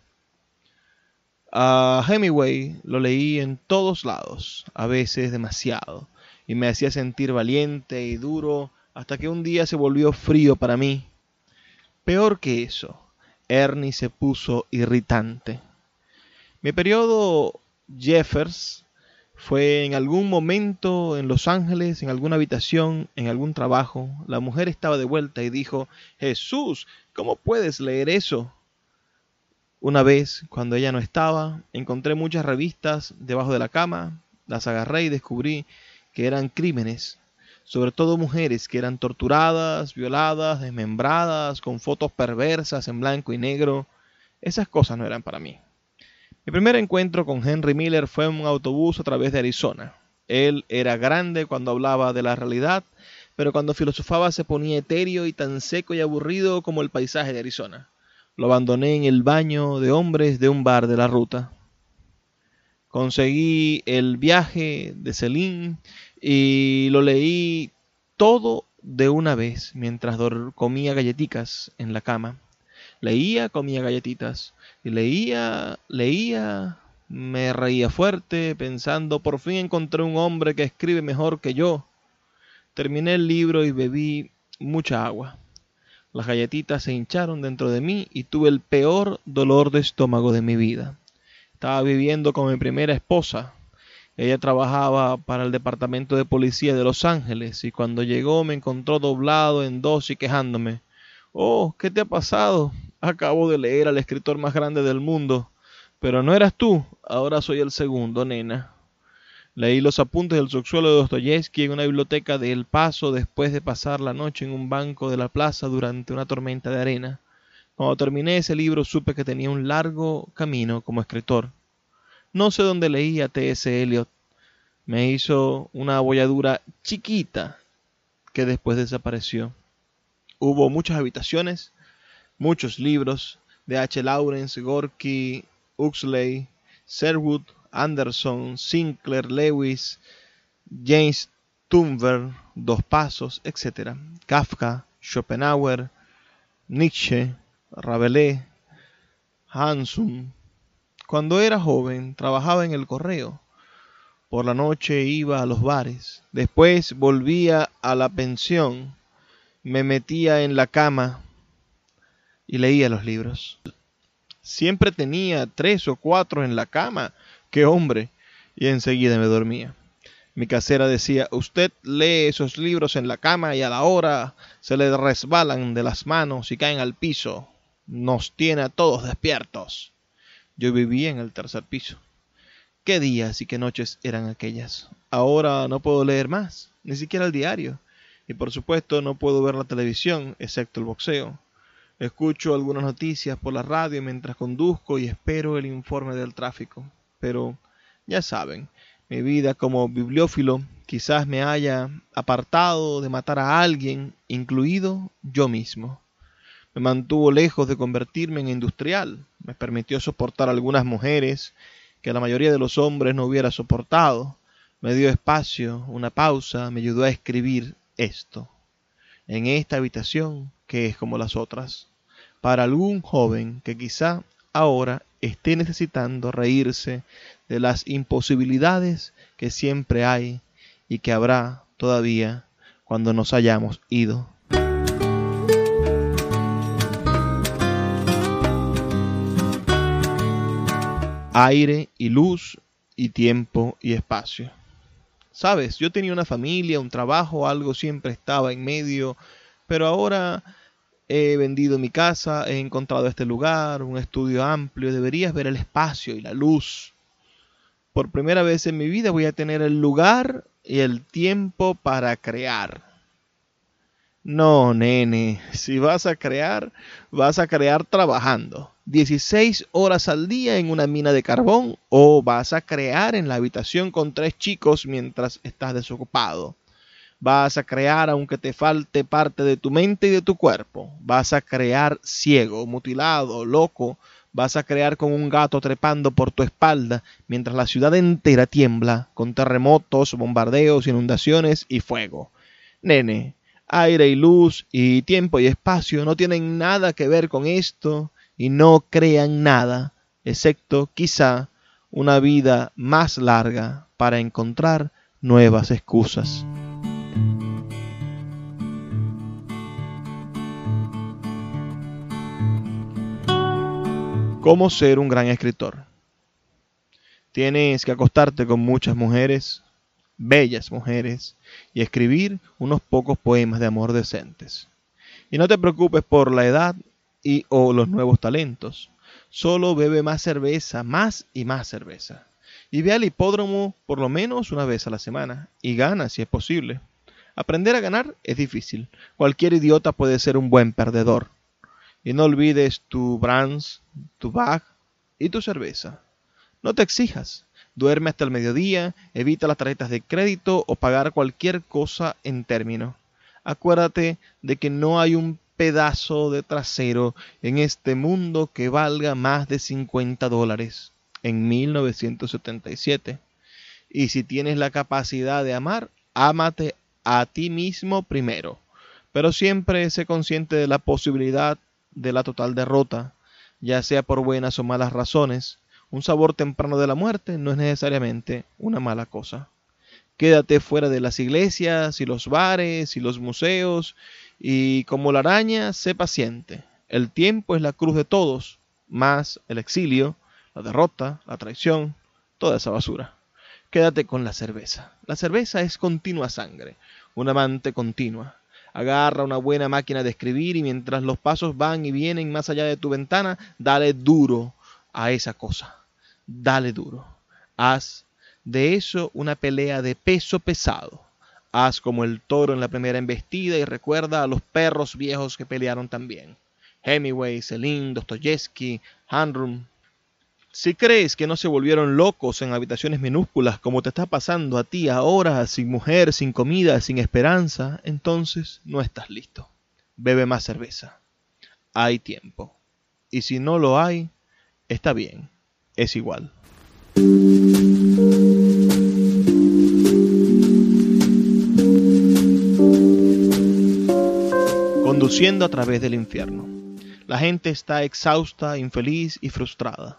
A 1.52 2.04
Hemingway 2.08 2.80
lo 2.82 2.98
leí 2.98 3.38
en 3.38 3.56
todos 3.56 4.04
lados, 4.04 4.64
a 4.74 4.88
veces 4.88 5.30
demasiado, 5.30 6.08
y 6.48 6.56
me 6.56 6.66
hacía 6.66 6.90
sentir 6.90 7.32
valiente 7.32 8.02
y 8.02 8.16
duro 8.16 8.72
hasta 8.92 9.18
que 9.18 9.28
un 9.28 9.44
día 9.44 9.66
se 9.66 9.76
volvió 9.76 10.10
frío 10.12 10.56
para 10.56 10.76
mí. 10.76 11.06
Peor 12.02 12.40
que 12.40 12.64
eso, 12.64 13.03
Ernie 13.48 13.92
se 13.92 14.10
puso 14.10 14.66
irritante. 14.70 15.60
Mi 16.62 16.72
periodo 16.72 17.60
Jeffers 17.98 18.84
fue 19.34 19.84
en 19.84 19.94
algún 19.94 20.30
momento 20.30 21.18
en 21.18 21.28
Los 21.28 21.48
Ángeles, 21.48 22.02
en 22.02 22.10
alguna 22.10 22.36
habitación, 22.36 23.08
en 23.16 23.28
algún 23.28 23.52
trabajo. 23.52 24.08
La 24.26 24.40
mujer 24.40 24.68
estaba 24.68 24.96
de 24.96 25.04
vuelta 25.04 25.42
y 25.42 25.50
dijo, 25.50 25.88
Jesús, 26.18 26.86
¿cómo 27.12 27.36
puedes 27.36 27.80
leer 27.80 28.08
eso? 28.08 28.52
Una 29.80 30.02
vez, 30.02 30.44
cuando 30.48 30.76
ella 30.76 30.92
no 30.92 30.98
estaba, 30.98 31.60
encontré 31.74 32.14
muchas 32.14 32.46
revistas 32.46 33.12
debajo 33.18 33.52
de 33.52 33.58
la 33.58 33.68
cama, 33.68 34.22
las 34.46 34.66
agarré 34.66 35.04
y 35.04 35.08
descubrí 35.10 35.66
que 36.14 36.26
eran 36.26 36.48
crímenes 36.48 37.18
sobre 37.64 37.92
todo 37.92 38.18
mujeres 38.18 38.68
que 38.68 38.78
eran 38.78 38.98
torturadas, 38.98 39.94
violadas, 39.94 40.60
desmembradas, 40.60 41.60
con 41.60 41.80
fotos 41.80 42.12
perversas 42.12 42.86
en 42.88 43.00
blanco 43.00 43.32
y 43.32 43.38
negro. 43.38 43.86
Esas 44.40 44.68
cosas 44.68 44.98
no 44.98 45.06
eran 45.06 45.22
para 45.22 45.40
mí. 45.40 45.58
Mi 46.46 46.52
primer 46.52 46.76
encuentro 46.76 47.24
con 47.24 47.46
Henry 47.46 47.74
Miller 47.74 48.06
fue 48.06 48.26
en 48.26 48.34
un 48.34 48.46
autobús 48.46 49.00
a 49.00 49.02
través 49.02 49.32
de 49.32 49.38
Arizona. 49.38 49.94
Él 50.28 50.66
era 50.68 50.98
grande 50.98 51.46
cuando 51.46 51.70
hablaba 51.70 52.12
de 52.12 52.22
la 52.22 52.36
realidad, 52.36 52.84
pero 53.34 53.50
cuando 53.50 53.72
filosofaba 53.72 54.30
se 54.30 54.44
ponía 54.44 54.78
etéreo 54.78 55.26
y 55.26 55.32
tan 55.32 55.62
seco 55.62 55.94
y 55.94 56.00
aburrido 56.00 56.60
como 56.60 56.82
el 56.82 56.90
paisaje 56.90 57.32
de 57.32 57.40
Arizona. 57.40 57.88
Lo 58.36 58.46
abandoné 58.46 58.96
en 58.96 59.04
el 59.04 59.22
baño 59.22 59.80
de 59.80 59.90
hombres 59.90 60.38
de 60.38 60.50
un 60.50 60.64
bar 60.64 60.86
de 60.86 60.98
la 60.98 61.06
ruta. 61.06 61.52
Conseguí 62.88 63.82
el 63.86 64.18
viaje 64.18 64.92
de 64.96 65.14
Celine 65.14 65.78
y 66.26 66.88
lo 66.88 67.02
leí 67.02 67.70
todo 68.16 68.64
de 68.80 69.10
una 69.10 69.34
vez 69.34 69.72
mientras 69.74 70.16
comía 70.54 70.94
galletitas 70.94 71.70
en 71.76 71.92
la 71.92 72.00
cama. 72.00 72.40
Leía, 73.02 73.50
comía 73.50 73.82
galletitas. 73.82 74.54
Y 74.82 74.88
leía, 74.88 75.78
leía, 75.86 76.78
me 77.10 77.52
reía 77.52 77.90
fuerte 77.90 78.54
pensando, 78.56 79.20
por 79.20 79.38
fin 79.38 79.56
encontré 79.56 80.02
un 80.02 80.16
hombre 80.16 80.54
que 80.54 80.62
escribe 80.62 81.02
mejor 81.02 81.42
que 81.42 81.52
yo. 81.52 81.84
Terminé 82.72 83.16
el 83.16 83.28
libro 83.28 83.62
y 83.62 83.72
bebí 83.72 84.30
mucha 84.58 85.04
agua. 85.04 85.36
Las 86.14 86.26
galletitas 86.26 86.84
se 86.84 86.94
hincharon 86.94 87.42
dentro 87.42 87.68
de 87.68 87.82
mí 87.82 88.08
y 88.10 88.24
tuve 88.24 88.48
el 88.48 88.60
peor 88.60 89.20
dolor 89.26 89.70
de 89.70 89.80
estómago 89.80 90.32
de 90.32 90.40
mi 90.40 90.56
vida. 90.56 90.98
Estaba 91.52 91.82
viviendo 91.82 92.32
con 92.32 92.50
mi 92.50 92.56
primera 92.56 92.94
esposa, 92.94 93.52
ella 94.16 94.38
trabajaba 94.38 95.16
para 95.16 95.42
el 95.42 95.50
departamento 95.50 96.14
de 96.14 96.24
policía 96.24 96.74
de 96.74 96.84
Los 96.84 97.04
Ángeles 97.04 97.64
y 97.64 97.72
cuando 97.72 98.04
llegó 98.04 98.44
me 98.44 98.54
encontró 98.54 99.00
doblado 99.00 99.64
en 99.64 99.82
dos 99.82 100.08
y 100.10 100.16
quejándome. 100.16 100.82
Oh, 101.32 101.74
¿qué 101.76 101.90
te 101.90 102.02
ha 102.02 102.04
pasado? 102.04 102.70
Acabo 103.00 103.50
de 103.50 103.58
leer 103.58 103.88
al 103.88 103.98
escritor 103.98 104.38
más 104.38 104.54
grande 104.54 104.82
del 104.82 105.00
mundo. 105.00 105.50
Pero 105.98 106.22
no 106.22 106.32
eras 106.34 106.54
tú, 106.54 106.84
ahora 107.02 107.42
soy 107.42 107.58
el 107.58 107.72
segundo, 107.72 108.24
nena. 108.24 108.70
Leí 109.56 109.80
los 109.80 109.98
apuntes 109.98 110.38
del 110.38 110.48
subsuelo 110.48 110.90
de 110.90 110.96
Dostoyevsky 110.96 111.64
en 111.64 111.72
una 111.72 111.84
biblioteca 111.84 112.38
de 112.38 112.52
El 112.52 112.66
Paso 112.66 113.10
después 113.10 113.52
de 113.52 113.60
pasar 113.60 114.00
la 114.00 114.12
noche 114.12 114.44
en 114.44 114.52
un 114.52 114.68
banco 114.68 115.10
de 115.10 115.16
la 115.16 115.28
plaza 115.28 115.66
durante 115.66 116.12
una 116.12 116.26
tormenta 116.26 116.70
de 116.70 116.80
arena. 116.80 117.20
Cuando 117.74 117.96
terminé 117.96 118.36
ese 118.36 118.54
libro 118.54 118.84
supe 118.84 119.14
que 119.14 119.24
tenía 119.24 119.50
un 119.50 119.66
largo 119.66 120.28
camino 120.34 120.82
como 120.82 121.00
escritor. 121.00 121.50
No 122.34 122.50
sé 122.50 122.64
dónde 122.64 122.88
leí 122.88 123.20
a 123.20 123.28
T.S. 123.28 123.82
Eliot. 123.82 124.08
Me 124.86 125.08
hizo 125.12 125.70
una 125.72 125.98
abolladura 125.98 126.62
chiquita 126.82 127.58
que 128.32 128.44
después 128.44 128.76
desapareció. 128.76 129.52
Hubo 130.40 130.68
muchas 130.68 130.96
habitaciones, 130.98 131.70
muchos 132.36 132.80
libros 132.80 133.38
de 133.66 133.78
H. 133.78 134.02
Lawrence, 134.02 134.60
Gorky, 134.60 135.44
Huxley, 135.76 136.48
Sherwood, 136.88 137.42
Anderson, 137.70 138.58
Sinclair, 138.58 139.30
Lewis, 139.30 140.00
James 140.84 141.30
Tumber, 141.68 142.32
Dos 142.56 142.82
Pasos, 142.82 143.40
etc. 143.44 143.96
Kafka, 144.26 144.84
Schopenhauer, 145.00 145.88
Nietzsche, 146.66 147.32
Rabelais, 147.70 148.40
Hansun, 149.46 150.32
cuando 151.06 151.40
era 151.40 151.60
joven 151.60 152.14
trabajaba 152.14 152.64
en 152.64 152.72
el 152.72 152.86
correo. 152.86 153.40
Por 154.28 154.44
la 154.44 154.54
noche 154.54 155.02
iba 155.04 155.40
a 155.40 155.46
los 155.46 155.62
bares. 155.62 156.24
Después 156.32 156.94
volvía 156.94 157.70
a 157.82 157.94
la 157.94 158.08
pensión. 158.08 158.96
Me 159.62 159.84
metía 159.84 160.42
en 160.42 160.56
la 160.56 160.66
cama 160.66 161.20
y 162.46 162.58
leía 162.58 162.88
los 162.88 163.04
libros. 163.04 163.60
Siempre 164.42 164.92
tenía 164.92 165.46
tres 165.46 165.88
o 165.88 165.96
cuatro 165.96 166.44
en 166.44 166.56
la 166.56 166.66
cama. 166.66 167.14
¡Qué 167.50 167.64
hombre! 167.64 168.10
Y 168.56 168.66
enseguida 168.66 169.18
me 169.18 169.26
dormía. 169.26 169.74
Mi 170.34 170.48
casera 170.48 170.88
decía, 170.88 171.28
usted 171.30 171.70
lee 171.82 172.26
esos 172.26 172.58
libros 172.58 172.96
en 172.96 173.06
la 173.06 173.16
cama 173.18 173.54
y 173.54 173.62
a 173.62 173.70
la 173.70 173.84
hora 173.84 174.34
se 174.60 174.76
le 174.76 174.94
resbalan 174.96 175.74
de 175.74 175.84
las 175.84 176.06
manos 176.06 176.50
y 176.50 176.56
caen 176.56 176.80
al 176.80 176.94
piso. 176.94 177.48
Nos 177.86 178.32
tiene 178.32 178.62
a 178.62 178.68
todos 178.68 179.04
despiertos. 179.04 179.93
Yo 180.56 180.72
vivía 180.72 181.10
en 181.10 181.18
el 181.18 181.32
tercer 181.32 181.64
piso. 181.64 181.98
Qué 182.84 183.00
días 183.00 183.40
y 183.40 183.46
qué 183.46 183.58
noches 183.58 183.98
eran 184.02 184.28
aquellas. 184.28 184.88
Ahora 185.10 185.66
no 185.68 185.80
puedo 185.80 186.04
leer 186.04 186.28
más, 186.28 186.70
ni 186.84 186.94
siquiera 186.96 187.26
el 187.26 187.32
diario. 187.32 187.80
Y 188.28 188.34
por 188.34 188.52
supuesto 188.52 189.02
no 189.02 189.16
puedo 189.16 189.42
ver 189.42 189.54
la 189.54 189.64
televisión, 189.64 190.36
excepto 190.38 190.80
el 190.80 190.86
boxeo. 190.86 191.38
Escucho 191.98 192.54
algunas 192.54 192.82
noticias 192.82 193.38
por 193.38 193.52
la 193.52 193.62
radio 193.62 194.02
mientras 194.02 194.36
conduzco 194.36 194.98
y 194.98 195.06
espero 195.06 195.58
el 195.58 195.66
informe 195.66 196.14
del 196.14 196.34
tráfico. 196.34 196.84
Pero, 197.20 197.56
ya 198.06 198.22
saben, 198.22 198.68
mi 199.08 199.22
vida 199.22 199.54
como 199.54 199.88
bibliófilo 199.88 200.60
quizás 200.86 201.26
me 201.26 201.42
haya 201.42 201.90
apartado 202.14 203.00
de 203.00 203.08
matar 203.08 203.38
a 203.38 203.60
alguien, 203.60 204.14
incluido 204.28 205.10
yo 205.22 205.48
mismo. 205.48 206.00
Me 206.74 206.80
mantuvo 206.80 207.30
lejos 207.30 207.68
de 207.68 207.76
convertirme 207.76 208.40
en 208.40 208.48
industrial. 208.48 209.24
Me 209.44 209.54
permitió 209.54 210.00
soportar 210.00 210.48
algunas 210.48 210.84
mujeres 210.84 211.54
que 212.02 212.12
la 212.12 212.20
mayoría 212.20 212.50
de 212.50 212.58
los 212.58 212.78
hombres 212.78 213.14
no 213.14 213.24
hubiera 213.24 213.50
soportado. 213.50 214.36
Me 214.80 214.94
dio 214.94 215.08
espacio, 215.08 215.84
una 215.88 216.10
pausa, 216.10 216.70
me 216.70 216.80
ayudó 216.80 217.04
a 217.04 217.08
escribir 217.08 217.76
esto. 217.96 218.48
En 219.28 219.46
esta 219.46 219.76
habitación 219.76 220.50
que 220.66 220.86
es 220.86 220.96
como 220.96 221.16
las 221.16 221.36
otras, 221.36 221.86
para 222.40 222.64
algún 222.64 223.00
joven 223.00 223.62
que 223.64 223.78
quizá 223.78 224.22
ahora 224.52 225.02
esté 225.20 225.56
necesitando 225.56 226.32
reírse 226.32 227.02
de 227.48 227.60
las 227.60 227.86
imposibilidades 227.86 229.12
que 229.36 229.50
siempre 229.50 230.04
hay 230.04 230.40
y 230.88 230.98
que 230.98 231.12
habrá 231.12 231.64
todavía 231.76 232.44
cuando 232.84 233.12
nos 233.12 233.32
hayamos 233.32 233.80
ido. 233.88 234.33
Aire 241.36 241.88
y 241.98 242.10
luz 242.10 242.58
y 242.94 243.08
tiempo 243.08 243.76
y 243.80 243.94
espacio. 243.94 244.52
Sabes, 245.32 245.78
yo 245.78 245.90
tenía 245.90 246.12
una 246.12 246.24
familia, 246.24 246.78
un 246.78 246.90
trabajo, 246.90 247.48
algo 247.48 247.74
siempre 247.74 248.12
estaba 248.12 248.52
en 248.52 248.64
medio, 248.64 249.16
pero 249.66 249.88
ahora 249.88 250.44
he 251.08 251.36
vendido 251.36 251.76
mi 251.76 251.90
casa, 251.90 252.48
he 252.48 252.60
encontrado 252.60 253.08
este 253.08 253.24
lugar, 253.24 253.82
un 253.82 253.98
estudio 253.98 254.44
amplio, 254.44 254.92
deberías 254.92 255.32
ver 255.34 255.48
el 255.48 255.56
espacio 255.56 256.14
y 256.14 256.20
la 256.20 256.34
luz. 256.34 256.94
Por 257.92 258.12
primera 258.12 258.44
vez 258.44 258.68
en 258.68 258.78
mi 258.78 258.88
vida 258.88 259.10
voy 259.10 259.24
a 259.24 259.32
tener 259.32 259.60
el 259.60 259.80
lugar 259.80 260.44
y 260.62 260.78
el 260.78 261.04
tiempo 261.04 261.74
para 261.74 262.16
crear. 262.16 262.93
No, 264.24 264.72
nene, 264.72 265.38
si 265.52 265.78
vas 265.78 266.06
a 266.06 266.16
crear, 266.16 266.72
vas 267.10 267.38
a 267.38 267.46
crear 267.46 267.84
trabajando. 267.84 268.70
16 268.86 269.66
horas 269.70 270.08
al 270.08 270.28
día 270.28 270.56
en 270.56 270.70
una 270.70 270.86
mina 270.86 271.12
de 271.12 271.22
carbón 271.22 271.76
o 271.90 272.22
vas 272.22 272.54
a 272.54 272.62
crear 272.62 273.14
en 273.14 273.28
la 273.28 273.34
habitación 273.34 273.90
con 273.90 274.14
tres 274.14 274.38
chicos 274.38 274.86
mientras 274.86 275.40
estás 275.42 275.74
desocupado. 275.74 276.56
Vas 277.20 277.58
a 277.58 277.64
crear 277.64 278.08
aunque 278.08 278.38
te 278.38 278.54
falte 278.54 279.04
parte 279.04 279.42
de 279.42 279.58
tu 279.58 279.70
mente 279.70 280.06
y 280.06 280.10
de 280.10 280.22
tu 280.22 280.36
cuerpo. 280.36 280.90
Vas 281.00 281.34
a 281.34 281.42
crear 281.42 282.00
ciego, 282.02 282.66
mutilado, 282.66 283.44
loco. 283.44 283.98
Vas 284.32 284.56
a 284.56 284.62
crear 284.62 284.96
con 284.96 285.12
un 285.12 285.28
gato 285.28 285.60
trepando 285.60 286.12
por 286.12 286.30
tu 286.30 286.42
espalda 286.42 287.02
mientras 287.28 287.54
la 287.54 287.66
ciudad 287.66 287.94
entera 287.94 288.46
tiembla 288.46 289.08
con 289.12 289.34
terremotos, 289.34 290.14
bombardeos, 290.14 290.86
inundaciones 290.86 291.66
y 291.68 291.80
fuego. 291.80 292.30
Nene, 292.80 293.34
aire 293.74 294.08
y 294.08 294.14
luz 294.14 294.66
y 294.70 295.02
tiempo 295.02 295.40
y 295.40 295.46
espacio 295.46 296.04
no 296.04 296.14
tienen 296.14 296.58
nada 296.58 296.92
que 296.92 297.08
ver 297.08 297.28
con 297.28 297.44
esto 297.46 298.12
y 298.36 298.48
no 298.48 298.84
crean 298.88 299.42
nada, 299.42 299.94
excepto 300.24 300.90
quizá 300.94 301.48
una 301.90 302.20
vida 302.20 302.72
más 302.76 303.18
larga 303.18 303.88
para 303.96 304.20
encontrar 304.20 304.92
nuevas 305.20 305.72
excusas. 305.72 306.46
¿Cómo 314.40 314.70
ser 314.70 315.00
un 315.00 315.08
gran 315.08 315.26
escritor? 315.26 315.84
Tienes 317.32 317.84
que 317.84 317.90
acostarte 317.90 318.46
con 318.46 318.60
muchas 318.60 318.94
mujeres, 318.94 319.63
bellas 320.16 320.70
mujeres, 320.70 321.36
y 321.72 321.82
escribir 321.82 322.38
unos 322.58 322.80
pocos 322.80 323.18
poemas 323.18 323.60
de 323.60 323.66
amor 323.66 323.92
decentes. 323.92 324.68
Y 325.30 325.38
no 325.38 325.48
te 325.48 325.58
preocupes 325.58 326.02
por 326.02 326.32
la 326.32 326.46
edad 326.46 326.76
y 327.22 327.44
o 327.48 327.72
los 327.72 327.88
nuevos 327.88 328.20
talentos. 328.20 328.90
Solo 329.30 329.74
bebe 329.74 330.02
más 330.02 330.22
cerveza, 330.22 330.82
más 330.82 331.26
y 331.32 331.44
más 331.44 331.68
cerveza. 331.68 332.26
Y 332.70 332.82
ve 332.82 332.92
al 332.92 333.04
hipódromo 333.04 333.74
por 333.86 333.98
lo 333.98 334.08
menos 334.08 334.52
una 334.52 334.64
vez 334.64 334.86
a 334.86 334.90
la 334.90 334.98
semana. 334.98 335.48
Y 335.62 335.76
gana 335.76 336.08
si 336.08 336.22
es 336.22 336.28
posible. 336.28 336.80
Aprender 337.36 337.74
a 337.74 337.80
ganar 337.80 338.14
es 338.22 338.36
difícil. 338.36 338.88
Cualquier 339.16 339.54
idiota 339.54 339.92
puede 339.92 340.18
ser 340.18 340.36
un 340.36 340.50
buen 340.50 340.72
perdedor. 340.72 341.30
Y 342.04 342.12
no 342.12 342.24
olvides 342.24 342.82
tu 342.88 343.18
Brands, 343.18 343.82
tu 344.18 344.30
Bag 344.30 344.62
y 345.18 345.30
tu 345.30 345.42
cerveza. 345.42 346.00
No 346.62 346.74
te 346.74 346.82
exijas. 346.82 347.44
Duerme 347.74 348.10
hasta 348.10 348.24
el 348.24 348.30
mediodía, 348.30 348.94
evita 349.14 349.46
las 349.46 349.56
tarjetas 349.56 349.90
de 349.90 350.00
crédito 350.00 350.64
o 350.66 350.76
pagar 350.76 351.12
cualquier 351.12 351.62
cosa 351.62 352.16
en 352.22 352.44
término. 352.44 352.96
Acuérdate 353.42 354.18
de 354.42 354.56
que 354.56 354.70
no 354.70 355.00
hay 355.00 355.14
un 355.14 355.38
pedazo 355.56 356.30
de 356.30 356.42
trasero 356.42 357.14
en 357.42 357.58
este 357.58 357.94
mundo 357.94 358.50
que 358.52 358.68
valga 358.68 359.14
más 359.14 359.48
de 359.48 359.58
50 359.58 360.28
dólares 360.28 360.92
en 361.22 361.48
1977. 361.48 363.18
Y 363.90 364.08
si 364.08 364.24
tienes 364.24 364.56
la 364.56 364.70
capacidad 364.70 365.44
de 365.44 365.54
amar, 365.54 365.90
ámate 366.14 366.74
a 367.04 367.26
ti 367.26 367.50
mismo 367.50 368.02
primero. 368.02 368.58
Pero 369.12 369.32
siempre 369.32 369.88
sé 369.90 370.06
consciente 370.06 370.56
de 370.56 370.66
la 370.66 370.78
posibilidad 370.78 371.58
de 371.92 372.12
la 372.12 372.24
total 372.24 372.54
derrota, 372.54 373.14
ya 373.60 373.82
sea 373.82 374.02
por 374.02 374.22
buenas 374.24 374.58
o 374.58 374.64
malas 374.64 374.92
razones, 374.92 375.58
un 375.94 376.02
sabor 376.02 376.34
temprano 376.34 376.76
de 376.76 376.88
la 376.88 376.96
muerte 376.96 377.38
no 377.38 377.52
es 377.52 377.56
necesariamente 377.56 378.44
una 378.58 378.80
mala 378.80 379.06
cosa. 379.06 379.48
Quédate 380.16 380.58
fuera 380.58 380.88
de 380.88 380.98
las 380.98 381.20
iglesias 381.20 382.00
y 382.00 382.04
los 382.04 382.26
bares 382.26 382.96
y 382.96 383.00
los 383.00 383.20
museos 383.20 383.94
y 384.40 384.82
como 384.86 385.12
la 385.12 385.20
araña, 385.20 385.72
sé 385.72 385.94
paciente. 385.94 386.64
El 386.88 387.12
tiempo 387.12 387.54
es 387.54 387.62
la 387.62 387.72
cruz 387.72 387.94
de 387.94 388.04
todos, 388.04 388.58
más 388.88 389.38
el 389.46 389.58
exilio, 389.58 390.16
la 390.56 390.62
derrota, 390.62 391.20
la 391.26 391.36
traición, 391.36 391.94
toda 392.38 392.56
esa 392.56 392.70
basura. 392.70 393.14
Quédate 393.70 394.04
con 394.04 394.24
la 394.24 394.32
cerveza. 394.32 394.94
La 395.06 395.14
cerveza 395.14 395.60
es 395.60 395.78
continua 395.78 396.28
sangre, 396.28 396.74
un 397.14 397.28
amante 397.28 397.72
continua. 397.72 398.34
Agarra 398.72 399.22
una 399.22 399.36
buena 399.36 399.68
máquina 399.68 400.02
de 400.02 400.10
escribir 400.10 400.56
y 400.56 400.64
mientras 400.64 401.04
los 401.04 401.18
pasos 401.18 401.56
van 401.56 401.86
y 401.86 401.92
vienen 401.92 402.32
más 402.32 402.50
allá 402.50 402.64
de 402.64 402.76
tu 402.76 402.88
ventana, 402.88 403.38
dale 403.58 403.92
duro 403.92 404.54
a 404.92 405.12
esa 405.12 405.34
cosa 405.34 405.83
dale 406.26 406.72
duro. 406.72 407.06
Haz 407.56 408.04
de 408.44 408.74
eso 408.74 409.10
una 409.14 409.34
pelea 409.34 409.82
de 409.82 409.94
peso 409.94 410.38
pesado. 410.38 411.02
Haz 411.52 411.80
como 411.80 412.04
el 412.04 412.20
toro 412.20 412.52
en 412.52 412.60
la 412.60 412.68
primera 412.68 412.98
embestida 412.98 413.56
y 413.56 413.64
recuerda 413.64 414.22
a 414.22 414.26
los 414.26 414.42
perros 414.42 414.96
viejos 414.96 415.36
que 415.36 415.46
pelearon 415.46 415.88
también. 415.88 416.36
Hemingway, 416.82 417.40
Celine, 417.40 417.94
Dostoyevsky, 417.94 418.80
Hanrum. 419.08 419.64
Si 420.52 420.74
crees 420.74 421.16
que 421.16 421.26
no 421.26 421.36
se 421.36 421.48
volvieron 421.48 421.96
locos 421.96 422.42
en 422.42 422.52
habitaciones 422.52 423.00
minúsculas 423.00 423.58
como 423.58 423.82
te 423.82 423.88
está 423.88 424.06
pasando 424.06 424.58
a 424.58 424.64
ti 424.64 424.88
ahora, 424.88 425.46
sin 425.46 425.68
mujer, 425.68 426.12
sin 426.12 426.32
comida, 426.32 426.80
sin 426.80 426.98
esperanza, 426.98 427.80
entonces 427.84 428.60
no 428.64 428.80
estás 428.80 429.10
listo. 429.10 429.48
Bebe 429.96 430.26
más 430.26 430.44
cerveza. 430.44 431.00
Hay 431.72 431.98
tiempo. 431.98 432.54
Y 433.10 433.22
si 433.22 433.38
no 433.38 433.58
lo 433.58 433.80
hay, 433.80 434.10
está 434.68 434.92
bien 434.92 435.28
es 435.76 435.96
igual. 435.96 436.30
Conduciendo 444.84 445.44
a 445.44 445.48
través 445.48 445.80
del 445.80 445.94
infierno. 445.94 446.46
La 447.06 447.18
gente 447.18 447.50
está 447.50 447.82
exhausta, 447.82 448.56
infeliz 448.56 449.18
y 449.20 449.30
frustrada. 449.30 449.98